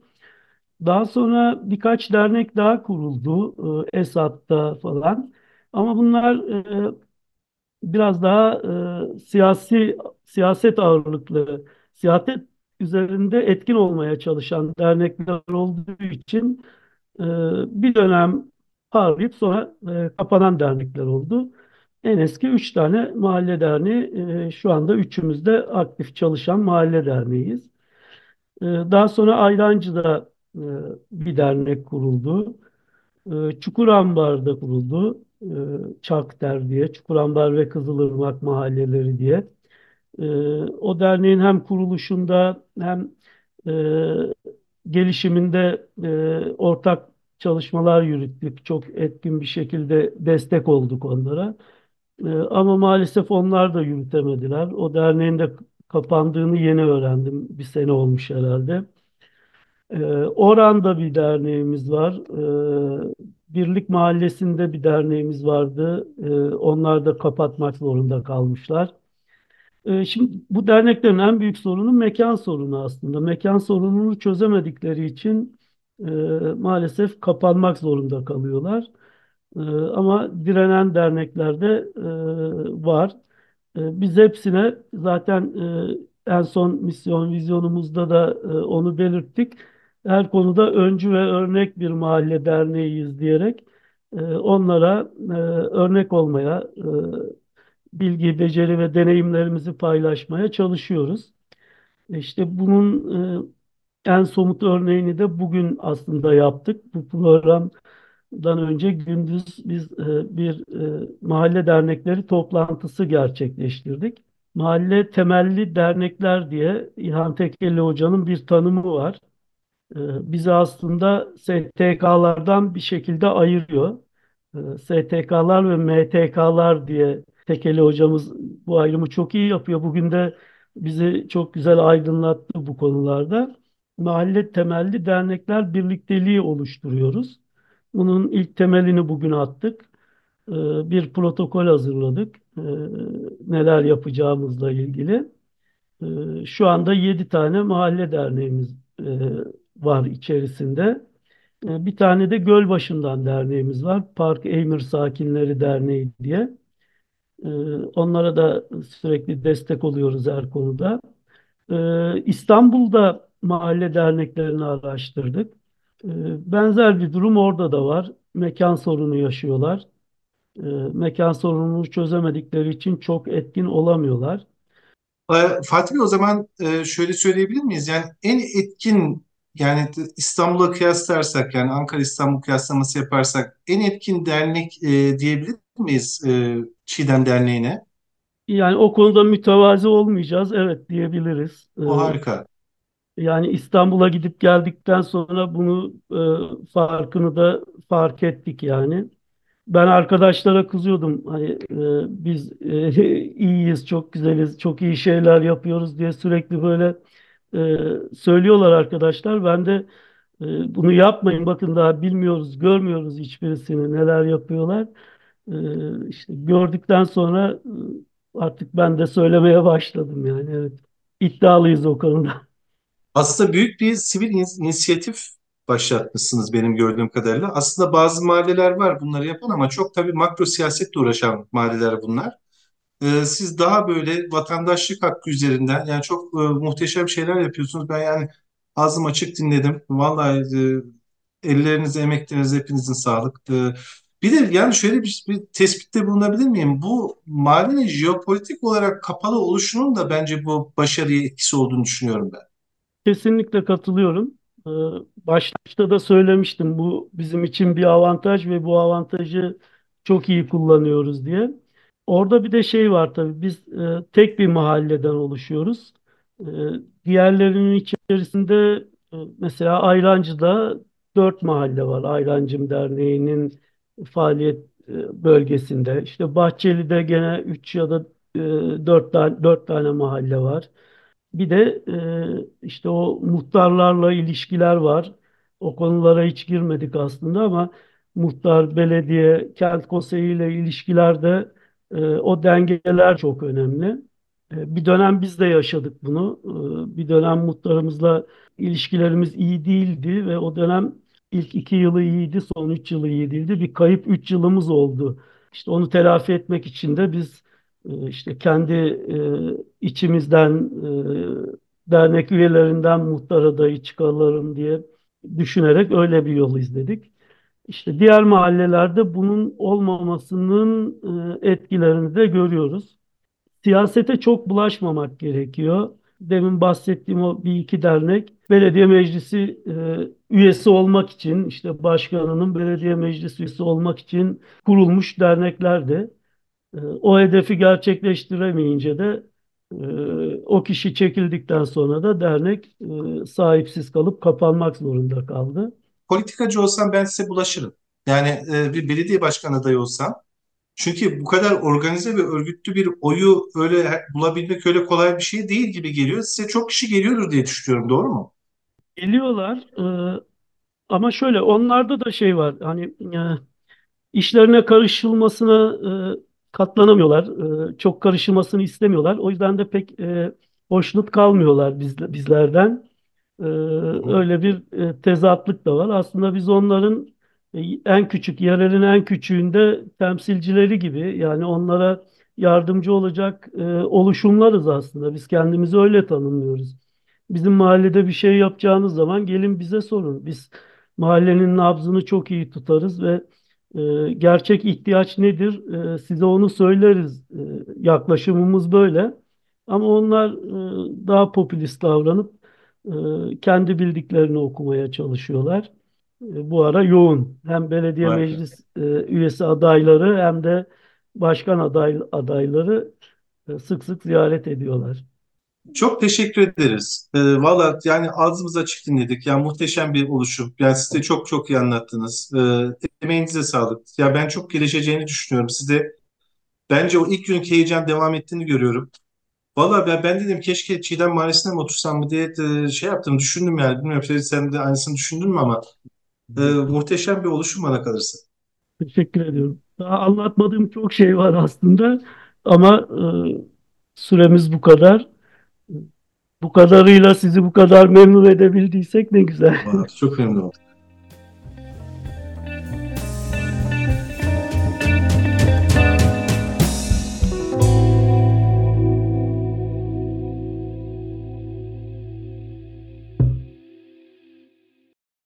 Daha 0.87 1.07
sonra 1.07 1.61
birkaç 1.71 2.13
dernek 2.13 2.57
daha 2.57 2.83
kuruldu 2.83 3.57
e, 3.95 4.01
Esat'ta 4.01 4.75
falan. 4.75 5.35
Ama 5.73 5.97
bunlar 5.97 6.37
e, 6.91 6.95
biraz 7.83 8.23
daha 8.23 8.55
e, 9.17 9.19
siyasi 9.19 9.97
siyaset 10.25 10.79
ağırlıklı, 10.79 11.65
siyaset 11.95 12.41
üzerinde 12.85 13.39
etkin 13.41 13.75
olmaya 13.75 14.19
çalışan 14.19 14.75
dernekler 14.79 15.43
olduğu 15.55 16.05
için 16.05 16.63
e, 17.21 17.25
bir 17.83 17.95
dönem 17.95 18.45
parlayıp 18.91 19.35
sonra 19.35 19.75
e, 19.91 20.11
kapanan 20.19 20.61
dernekler 20.61 21.03
oldu. 21.03 21.49
En 22.05 22.19
eski 22.19 22.49
üç 22.49 22.73
tane 22.73 23.13
mahalle 23.17 23.61
derneği, 23.61 24.13
e, 24.49 24.51
şu 24.51 24.73
anda 24.73 24.95
üçümüz 24.97 25.47
de 25.47 25.53
aktif 25.67 26.17
çalışan 26.17 26.61
mahalle 26.61 27.07
derneğiyiz. 27.07 27.71
E, 28.63 28.65
daha 28.67 29.09
sonra 29.09 29.37
Ayrancı'da 29.37 30.31
e, 30.57 30.61
bir 31.13 31.37
dernek 31.37 31.87
kuruldu. 31.87 32.57
E, 33.33 33.61
Çukurambar'da 33.61 34.61
kuruldu. 34.61 35.19
E, 35.43 35.49
Çakder 36.03 36.69
diye, 36.69 36.93
Çukurambar 36.93 37.57
ve 37.57 37.69
Kızılırmak 37.69 38.43
mahalleleri 38.43 39.19
diye. 39.19 39.49
E, 40.19 40.25
o 40.81 41.01
derneğin 41.01 41.41
hem 41.41 41.61
kuruluşunda 41.65 42.65
hem 42.81 43.11
e, 43.67 43.73
gelişiminde 44.91 45.87
e, 46.05 46.09
ortak 46.59 47.09
çalışmalar 47.39 48.03
yürüttük. 48.03 48.65
Çok 48.65 48.85
etkin 48.95 49.41
bir 49.41 49.47
şekilde 49.47 50.15
destek 50.19 50.69
olduk 50.69 51.05
onlara. 51.05 51.55
E, 52.25 52.29
ama 52.31 52.77
maalesef 52.77 53.31
onlar 53.31 53.75
da 53.75 53.83
yürütemediler. 53.83 54.67
O 54.73 54.95
derneğin 54.95 55.41
de 55.41 55.53
kapandığını 55.89 56.59
yeni 56.59 56.83
öğrendim. 56.87 57.49
Bir 57.59 57.65
sene 57.65 57.93
olmuş 57.93 58.31
herhalde. 58.31 58.85
E, 59.91 60.05
Oran'da 60.37 60.99
bir 60.99 61.15
derneğimiz 61.15 61.91
var. 61.91 62.15
E, 63.09 63.15
Birlik 63.49 63.89
Mahallesi'nde 63.89 64.73
bir 64.73 64.83
derneğimiz 64.85 65.47
vardı. 65.47 66.09
E, 66.23 66.31
onlar 66.55 67.05
da 67.07 67.17
kapatmak 67.19 67.77
zorunda 67.77 68.23
kalmışlar. 68.23 68.95
E, 69.85 70.05
şimdi 70.05 70.33
bu 70.51 70.67
derneklerin 70.67 71.19
en 71.19 71.41
büyük 71.41 71.59
sorunu 71.59 71.93
mekan 71.93 72.35
sorunu 72.35 72.85
aslında. 72.85 73.21
Mekan 73.21 73.59
sorununu 73.59 74.19
çözemedikleri 74.19 75.05
için 75.07 75.61
e, 76.01 76.05
maalesef 76.59 77.21
kapanmak 77.21 77.79
zorunda 77.79 78.25
kalıyorlar. 78.25 78.85
E, 79.57 79.61
ama 79.95 80.47
direnen 80.47 80.95
dernekler 80.95 81.61
de 81.61 81.67
e, 81.97 82.03
var. 82.87 83.17
E, 83.79 84.01
biz 84.01 84.17
hepsine 84.17 84.75
zaten 84.95 85.55
e, 86.27 86.33
en 86.33 86.43
son 86.43 86.85
misyon 86.85 87.33
vizyonumuzda 87.33 88.11
da 88.11 88.31
e, 88.45 88.47
onu 88.49 88.99
belirttik. 88.99 89.53
Her 90.07 90.31
konuda 90.31 90.73
öncü 90.73 91.13
ve 91.13 91.19
örnek 91.19 91.79
bir 91.79 91.91
mahalle 91.91 92.45
derneğiyiz 92.45 93.19
diyerek 93.19 93.65
e, 94.13 94.23
onlara 94.25 95.11
e, 95.31 95.33
örnek 95.77 96.13
olmaya, 96.13 96.65
e, 96.77 96.83
bilgi, 98.01 98.39
beceri 98.39 98.79
ve 98.79 98.95
deneyimlerimizi 98.95 99.77
paylaşmaya 99.77 100.51
çalışıyoruz. 100.53 101.33
İşte 102.09 102.59
bunun 102.59 103.15
e, 104.07 104.11
en 104.11 104.25
somut 104.25 104.63
örneğini 104.63 105.19
de 105.19 105.39
bugün 105.39 105.77
aslında 105.81 106.35
yaptık. 106.35 106.95
Bu 106.95 107.09
programdan 107.09 108.59
önce 108.59 108.91
gündüz 108.93 109.45
biz 109.65 109.93
e, 109.93 110.37
bir 110.37 110.77
e, 111.05 111.09
mahalle 111.21 111.67
dernekleri 111.67 112.27
toplantısı 112.27 113.05
gerçekleştirdik. 113.05 114.19
Mahalle 114.55 115.11
temelli 115.11 115.75
dernekler 115.77 116.51
diye 116.51 116.91
İlhan 116.97 117.35
Tekeli 117.35 117.81
Hoca'nın 117.81 118.27
bir 118.27 118.47
tanımı 118.47 118.85
var. 118.95 119.19
E, 119.97 119.99
bizi 120.33 120.53
aslında 120.53 121.29
STK'lardan 121.39 122.75
bir 122.75 122.81
şekilde 122.81 123.27
ayırıyor. 123.27 123.99
E, 124.55 124.79
STK'lar 124.79 125.71
ve 125.71 125.77
MTK'lar 125.77 126.89
diye 126.89 127.25
Tekeli 127.47 127.81
hocamız 127.81 128.33
bu 128.67 128.79
ayrımı 128.81 129.07
çok 129.11 129.35
iyi 129.35 129.49
yapıyor. 129.51 129.83
Bugün 129.83 130.11
de 130.13 130.37
bizi 130.77 131.27
çok 131.29 131.55
güzel 131.55 131.79
aydınlattı 131.79 132.67
bu 132.67 132.77
konularda. 132.77 133.57
Mahalle 133.99 134.53
temelli 134.53 135.07
dernekler 135.07 135.75
birlikteliği 135.75 136.41
oluşturuyoruz. 136.41 137.41
Bunun 137.95 138.29
ilk 138.29 138.57
temelini 138.57 139.09
bugün 139.09 139.31
attık. 139.33 139.91
Ee, 140.49 140.53
Bir 140.91 141.13
protokol 141.13 141.67
hazırladık. 141.67 142.37
Ee, 142.59 142.63
Neler 143.47 143.85
yapacağımızla 143.85 144.71
ilgili. 144.73 145.33
Ee, 146.03 146.47
Şu 146.47 146.69
anda 146.69 146.95
7 146.95 147.29
tane 147.29 147.63
mahalle 147.63 148.13
derneğimiz 148.13 148.77
e, 149.01 149.05
var 149.77 150.07
içerisinde. 150.07 151.07
Bir 151.65 151.97
tane 151.97 152.31
de 152.31 152.37
Gölbaşı'ndan 152.39 153.27
derneğimiz 153.27 153.85
var. 153.85 154.15
Park 154.17 154.47
Eymir 154.47 154.81
Sakinleri 154.81 155.61
Derneği 155.61 156.13
diye. 156.23 156.51
Ee, 157.45 157.49
Onlara 157.95 158.37
da 158.37 158.65
sürekli 158.89 159.45
destek 159.45 159.85
oluyoruz 159.85 160.27
her 160.27 160.51
konuda. 160.51 161.01
Ee, 161.71 162.23
İstanbul'da 162.27 163.29
mahalle 163.43 163.95
derneklerini 163.95 164.65
araştırdık. 164.65 165.55
Ee, 166.05 166.09
Benzer 166.53 167.01
bir 167.01 167.13
durum 167.13 167.37
orada 167.37 167.73
da 167.73 167.85
var. 167.85 168.13
Mekan 168.35 168.77
sorunu 168.77 169.17
yaşıyorlar. 169.17 169.87
Mekan 170.93 171.33
sorununu 171.33 171.91
çözemedikleri 171.91 172.71
için 172.71 172.97
çok 172.97 173.29
etkin 173.29 173.65
olamıyorlar. 173.65 174.47
Fatih 175.65 175.95
Bey, 175.95 176.01
o 176.01 176.07
zaman 176.07 176.49
e, 176.61 176.85
şöyle 176.85 177.13
söyleyebilir 177.13 177.63
miyiz? 177.63 177.89
Yani 177.89 178.05
en 178.23 178.39
etkin 178.39 179.27
yani 179.55 179.89
İstanbul'a 180.17 180.71
kıyaslarsak 180.71 181.55
yani 181.55 181.73
Ankara 181.73 182.01
İstanbul 182.01 182.41
kıyaslaması 182.41 182.99
yaparsak 182.99 183.61
en 183.67 183.81
etkin 183.81 184.27
dernek 184.27 184.83
e, 184.83 185.19
diyebilir 185.19 185.57
miyiz 185.79 186.25
e, 186.27 186.57
Çiğdem 186.87 187.27
Derneği'ne? 187.27 187.85
Yani 188.49 188.77
o 188.77 188.93
konuda 188.93 189.25
mütevazi 189.25 189.89
olmayacağız. 189.89 190.53
Evet 190.53 190.89
diyebiliriz. 190.89 191.71
O 191.85 191.97
Ee, 192.01 192.01
harika. 192.01 192.47
Yani 193.17 193.49
İstanbul'a 193.49 194.09
gidip 194.09 194.41
geldikten 194.41 195.01
sonra 195.01 195.55
bunu 195.55 195.95
e, 196.65 196.67
farkını 196.73 197.37
da 197.37 197.61
fark 197.89 198.23
ettik 198.23 198.63
yani. 198.63 199.11
Ben 199.69 199.87
arkadaşlara 199.87 200.67
kızıyordum 200.67 201.27
hani 201.27 201.47
e, 201.53 202.25
biz 202.25 202.53
e, 202.63 202.91
iyiyiz, 203.35 203.87
çok 203.87 204.13
güzeliz, 204.13 204.59
çok 204.59 204.83
iyi 204.83 204.97
şeyler 204.97 205.43
yapıyoruz 205.43 205.99
diye 205.99 206.13
sürekli 206.13 206.63
böyle 206.63 206.97
e, 207.55 208.15
söylüyorlar 208.17 208.73
arkadaşlar. 208.73 209.45
Ben 209.45 209.67
de 209.67 209.73
e, 210.41 210.75
bunu 210.75 210.93
yapmayın 210.93 211.47
bakın 211.47 211.77
daha 211.77 212.03
bilmiyoruz, 212.03 212.59
görmüyoruz 212.59 213.19
hiçbirisini 213.19 213.93
neler 213.93 214.25
yapıyorlar. 214.25 214.89
E, 215.49 215.55
işte 216.09 216.33
gördükten 216.37 217.05
sonra 217.05 217.53
e, 217.53 217.73
artık 218.39 218.75
ben 218.75 218.99
de 218.99 219.07
söylemeye 219.07 219.65
başladım 219.65 220.27
yani 220.27 220.51
evet. 220.51 220.73
İddialıyız 221.21 221.87
o 221.87 221.99
konuda. 221.99 222.43
Aslında 223.15 223.53
büyük 223.53 223.81
bir 223.81 223.95
sivil 223.95 224.31
inisiyatif 224.31 225.27
başlatmışsınız 225.69 226.53
benim 226.53 226.77
gördüğüm 226.77 227.09
kadarıyla. 227.09 227.49
Aslında 227.55 227.93
bazı 227.93 228.25
mahalleler 228.25 228.71
var 228.71 229.01
bunları 229.01 229.27
yapan 229.27 229.51
ama 229.51 229.69
çok 229.69 229.95
tabii 229.95 230.13
makro 230.13 230.47
siyasetle 230.47 231.01
uğraşan 231.01 231.49
mahalleler 231.53 232.03
bunlar. 232.03 232.35
Ee, 233.03 233.25
siz 233.25 233.59
daha 233.59 233.89
böyle 233.89 234.31
vatandaşlık 234.33 235.03
hakkı 235.03 235.31
üzerinden 235.31 235.87
yani 235.87 236.03
çok 236.03 236.35
e, 236.35 236.39
muhteşem 236.39 237.09
şeyler 237.09 237.37
yapıyorsunuz. 237.37 237.89
Ben 237.89 238.01
yani 238.03 238.29
ağzım 238.77 239.07
açık 239.07 239.39
dinledim. 239.39 239.83
Vallahi 239.91 240.39
e, 241.45 241.51
ellerinize, 241.51 242.01
emeklerinize 242.01 242.57
hepinizin 242.57 242.93
sağlık. 242.93 243.51
E, 243.51 243.75
bir 244.25 244.33
de 244.33 244.55
yani 244.55 244.75
şöyle 244.75 245.03
bir, 245.03 245.25
bir 245.29 245.47
tespitte 245.53 246.07
bulunabilir 246.07 246.45
miyim? 246.47 246.83
Bu 246.83 247.17
mahallenin 247.27 247.87
jeopolitik 247.87 248.65
olarak 248.65 249.03
kapalı 249.03 249.39
oluşunun 249.39 249.97
da 249.97 250.11
bence 250.11 250.45
bu 250.45 250.73
başarıya 250.77 251.23
etkisi 251.23 251.57
olduğunu 251.57 251.85
düşünüyorum 251.85 252.31
ben. 252.33 252.41
Kesinlikle 253.07 253.65
katılıyorum. 253.65 254.35
Ee, 254.67 254.71
başta 255.17 255.91
da 255.91 255.99
söylemiştim 255.99 256.79
bu 256.79 257.11
bizim 257.13 257.45
için 257.45 257.77
bir 257.77 257.85
avantaj 257.85 258.47
ve 258.47 258.65
bu 258.65 258.79
avantajı 258.79 259.59
çok 260.05 260.29
iyi 260.29 260.49
kullanıyoruz 260.49 261.27
diye. 261.27 261.51
Orada 262.07 262.45
bir 262.45 262.53
de 262.53 262.63
şey 262.63 262.93
var 262.93 263.15
tabii 263.15 263.43
biz 263.43 263.69
e, 263.69 264.05
tek 264.13 264.39
bir 264.39 264.47
mahalleden 264.47 265.09
oluşuyoruz. 265.15 265.95
E, 266.41 266.45
diğerlerinin 267.05 267.75
içerisinde 267.75 268.85
e, 269.13 269.17
mesela 269.39 269.83
Ayrancı'da 269.83 270.81
dört 271.17 271.43
mahalle 271.43 271.83
var. 271.83 272.05
Ayrancım 272.15 272.71
Derneği'nin 272.71 273.61
faaliyet 274.13 274.67
e, 274.89 275.25
bölgesinde. 275.25 276.03
İşte 276.03 276.35
Bahçeli'de 276.35 277.03
gene 277.03 277.39
üç 277.47 277.75
ya 277.75 277.91
da 277.91 278.07
e, 278.37 278.41
dört 278.87 279.13
tane, 279.13 279.43
dört 279.43 279.67
tane 279.67 279.91
mahalle 279.91 280.39
var. 280.39 280.71
Bir 281.35 281.51
de 281.51 281.83
e, 282.63 282.67
işte 282.67 282.89
o 282.89 283.21
muhtarlarla 283.21 284.13
ilişkiler 284.13 284.77
var. 284.77 285.13
O 285.61 285.77
konulara 285.77 286.25
hiç 286.25 286.47
girmedik 286.47 286.97
aslında 286.97 287.41
ama 287.43 287.71
muhtar, 288.15 288.77
belediye, 288.77 289.53
kent 289.55 289.87
konseyiyle 289.89 290.55
ilişkilerde 290.55 291.53
e, 291.95 292.05
o 292.07 292.43
dengeler 292.43 293.17
çok 293.17 293.43
önemli. 293.43 294.03
Bir 294.53 294.85
dönem 294.85 295.23
biz 295.23 295.39
de 295.41 295.47
yaşadık 295.47 296.03
bunu. 296.03 296.41
Bir 296.97 297.09
dönem 297.09 297.39
muhtarımızla 297.39 298.27
ilişkilerimiz 298.59 299.35
iyi 299.35 299.65
değildi 299.65 300.27
ve 300.27 300.39
o 300.39 300.57
dönem 300.57 300.95
ilk 301.35 301.55
iki 301.55 301.77
yılı 301.77 302.03
iyiydi, 302.03 302.41
son 302.57 302.71
üç 302.71 302.93
yılı 302.93 303.09
iyi 303.09 303.31
değildi. 303.31 303.61
Bir 303.61 303.75
kayıp 303.75 304.07
üç 304.09 304.31
yılımız 304.31 304.71
oldu. 304.71 305.19
İşte 305.53 305.71
onu 305.71 305.89
telafi 305.89 306.33
etmek 306.33 306.67
için 306.67 306.97
de 306.97 307.13
biz 307.13 307.45
e, 307.91 308.09
işte 308.09 308.39
kendi 308.39 308.73
e, 308.73 309.19
içimizden 309.81 310.71
e, 310.85 311.91
dernek 311.91 312.33
üyelerinden 312.33 313.01
muhtar 313.01 313.43
adayı 313.43 313.83
çıkaralım 313.83 314.57
diye 314.57 314.81
düşünerek 315.39 315.93
öyle 315.93 316.27
bir 316.27 316.33
yol 316.33 316.59
izledik. 316.59 317.13
İşte 317.69 317.99
diğer 317.99 318.23
mahallelerde 318.23 319.15
bunun 319.15 319.55
olmamasının 319.59 321.01
etkilerini 321.43 322.15
de 322.15 322.27
görüyoruz. 322.27 322.99
Siyasete 323.65 324.17
çok 324.21 324.49
bulaşmamak 324.49 325.19
gerekiyor. 325.21 325.91
Demin 326.31 326.61
bahsettiğim 326.61 327.23
o 327.23 327.45
bir 327.45 327.55
iki 327.57 327.83
dernek 327.83 328.51
belediye 328.51 328.87
meclisi 328.87 329.61
üyesi 330.31 330.71
olmak 330.71 331.11
için 331.11 331.45
işte 331.47 331.83
başkanının 331.83 332.55
belediye 332.55 332.95
meclisi 332.95 333.43
üyesi 333.43 333.63
olmak 333.63 333.99
için 333.99 334.41
kurulmuş 334.67 335.21
derneklerdi. 335.21 336.11
Ee, 336.75 336.79
o 336.81 337.21
hedefi 337.21 337.59
gerçekleştiremeyince 337.59 338.99
de 338.99 339.23
e, 339.73 339.77
o 340.47 340.63
kişi 340.63 340.95
çekildikten 340.95 341.65
sonra 341.65 342.03
da 342.03 342.21
dernek 342.21 342.77
e, 343.23 343.27
sahipsiz 343.27 343.93
kalıp 343.93 344.23
kapanmak 344.23 344.77
zorunda 344.77 345.27
kaldı. 345.27 345.73
Politikacı 346.09 346.63
olsam 346.63 346.93
ben 346.93 347.05
size 347.05 347.29
bulaşırım. 347.29 347.75
Yani 348.07 348.29
e, 348.55 348.73
bir 348.73 348.89
belediye 348.89 349.21
başkanı 349.21 349.57
adayı 349.57 349.81
olsam. 349.81 350.15
Çünkü 350.75 351.21
bu 351.21 351.25
kadar 351.25 351.53
organize 351.53 352.17
ve 352.17 352.23
örgütlü 352.23 352.75
bir 352.75 352.89
oyu 353.01 353.43
öyle 353.57 354.03
bulabilmek 354.15 354.67
öyle 354.67 354.85
kolay 354.87 355.17
bir 355.17 355.23
şey 355.23 355.49
değil 355.49 355.69
gibi 355.69 355.93
geliyor. 355.93 356.23
Size 356.23 356.49
çok 356.49 356.71
kişi 356.71 356.89
geliyordur 356.89 357.31
diye 357.31 357.47
düşünüyorum. 357.47 357.89
Doğru 357.89 358.09
mu? 358.09 358.33
Geliyorlar. 358.97 359.65
ama 360.89 361.11
şöyle 361.11 361.41
onlarda 361.43 362.01
da 362.05 362.11
şey 362.13 362.37
var. 362.37 362.55
Hani 362.61 362.95
işlerine 364.13 364.65
karışılmasına 364.65 365.77
katlanamıyorlar. 366.53 367.25
E, 367.75 367.79
çok 367.79 368.01
karışılmasını 368.03 368.63
istemiyorlar. 368.63 369.17
O 369.19 369.31
yüzden 369.31 369.59
de 369.59 369.71
pek 369.71 370.01
e, 370.01 370.33
hoşnut 370.69 371.11
kalmıyorlar 371.11 371.81
biz, 371.81 371.99
bizlerden. 371.99 372.89
E, 373.41 373.45
öyle 374.15 374.43
bir 374.43 374.79
e, 374.91 375.01
tezatlık 375.03 375.65
da 375.67 375.77
var. 375.77 375.89
Aslında 375.91 376.35
biz 376.35 376.49
onların 376.49 377.03
e, 377.07 377.14
en 377.87 378.09
küçük, 378.09 378.41
yerelin 378.41 378.83
en 378.83 379.05
küçüğünde 379.05 379.85
temsilcileri 379.99 380.79
gibi 380.79 381.19
yani 381.19 381.45
onlara 381.45 382.05
yardımcı 382.37 382.93
olacak 382.93 383.49
e, 383.59 383.63
oluşumlarız 383.65 384.69
aslında. 384.69 385.15
Biz 385.15 385.29
kendimizi 385.29 385.79
öyle 385.79 386.07
tanımlıyoruz. 386.07 386.77
Bizim 387.31 387.53
mahallede 387.53 388.07
bir 388.07 388.13
şey 388.13 388.37
yapacağınız 388.39 388.95
zaman 388.95 389.27
gelin 389.27 389.61
bize 389.61 389.81
sorun. 389.81 390.27
Biz 390.27 390.51
mahallenin 390.97 391.57
nabzını 391.57 392.05
çok 392.05 392.31
iyi 392.31 392.51
tutarız 392.51 393.03
ve 393.03 393.25
e, 393.75 394.13
gerçek 394.13 394.65
ihtiyaç 394.65 395.19
nedir? 395.19 395.73
E, 395.95 395.99
size 395.99 396.25
onu 396.25 396.49
söyleriz. 396.49 397.25
E, 397.31 397.41
yaklaşımımız 397.81 398.73
böyle. 398.73 399.15
Ama 399.67 399.87
onlar 399.87 400.31
e, 400.33 401.07
daha 401.07 401.33
popülist 401.33 401.83
davranıp 401.83 402.33
e, 402.87 402.93
kendi 403.43 403.79
bildiklerini 403.79 404.39
okumaya 404.39 404.91
çalışıyorlar. 404.93 405.73
E, 406.37 406.51
bu 406.51 406.65
ara 406.65 406.83
yoğun. 406.83 407.39
Hem 407.47 407.71
belediye 407.71 408.09
Harika. 408.09 408.21
meclis 408.33 408.61
e, 408.77 408.81
üyesi 409.07 409.45
adayları 409.45 410.17
hem 410.23 410.45
de 410.45 410.67
başkan 411.15 411.59
aday, 411.59 412.01
adayları 412.13 412.95
e, 413.49 413.59
sık 413.59 413.85
sık 413.85 414.03
ziyaret 414.03 414.47
ediyorlar. 414.49 415.05
Çok 415.75 416.01
teşekkür 416.01 416.43
ederiz. 416.43 417.11
Ee, 417.15 417.19
Valla 417.21 417.79
yani 417.85 418.11
ağzımız 418.11 418.57
açık 418.57 418.87
dinledik. 418.87 419.27
Yani 419.27 419.43
muhteşem 419.43 419.95
bir 419.95 420.09
oluşum. 420.09 420.55
Yani 420.59 420.77
siz 420.77 420.95
de 420.95 421.03
çok 421.03 421.27
çok 421.27 421.51
iyi 421.51 421.59
anlattınız. 421.59 422.31
Ee, 422.37 422.67
emeğinize 423.03 423.43
sağlık. 423.43 423.99
Ya 423.99 424.15
ben 424.15 424.29
çok 424.29 424.51
gelişeceğini 424.51 425.07
düşünüyorum. 425.07 425.51
Siz 425.51 425.69
de 425.69 425.97
bence 426.71 426.99
o 426.99 427.07
ilk 427.09 427.27
günkü 427.27 427.51
heyecan 427.51 427.89
devam 427.89 428.15
ettiğini 428.15 428.47
görüyorum. 428.47 428.91
Valla 429.57 429.87
ben, 429.87 430.03
ben 430.03 430.21
dedim 430.21 430.41
keşke 430.41 430.81
Çiğdem 430.83 431.15
Mahallesi'ne 431.15 431.53
mi 431.55 431.61
otursam 431.61 431.99
mı 431.99 432.11
diye 432.11 432.37
de 432.37 432.69
şey 432.69 432.89
yaptım. 432.91 433.19
Düşündüm 433.19 433.59
yani. 433.59 433.79
Bilmiyorum 433.79 434.21
sen 434.23 434.53
de 434.53 434.61
aynısını 434.61 434.95
düşündün 434.95 435.31
mü 435.31 435.39
ama 435.41 435.63
e, 436.39 436.43
muhteşem 436.43 437.25
bir 437.25 437.29
oluşum 437.29 437.63
bana 437.63 437.83
kalırsa. 437.83 438.19
Teşekkür 438.81 439.21
ediyorum. 439.27 439.61
Daha 439.79 439.99
anlatmadığım 439.99 440.69
çok 440.69 440.93
şey 440.93 441.17
var 441.17 441.35
aslında 441.35 442.01
ama 442.45 442.89
e, 442.91 443.03
süremiz 443.95 444.53
bu 444.53 444.61
kadar. 444.61 445.09
Bu 446.43 446.53
kadarıyla 446.53 447.15
sizi 447.15 447.45
bu 447.45 447.53
kadar 447.53 447.89
memnun 447.89 448.25
edebildiysek 448.25 449.13
ne 449.13 449.23
güzel. 449.23 449.57
Çok 449.97 450.19
memnun 450.19 450.41
oldum. 450.41 450.61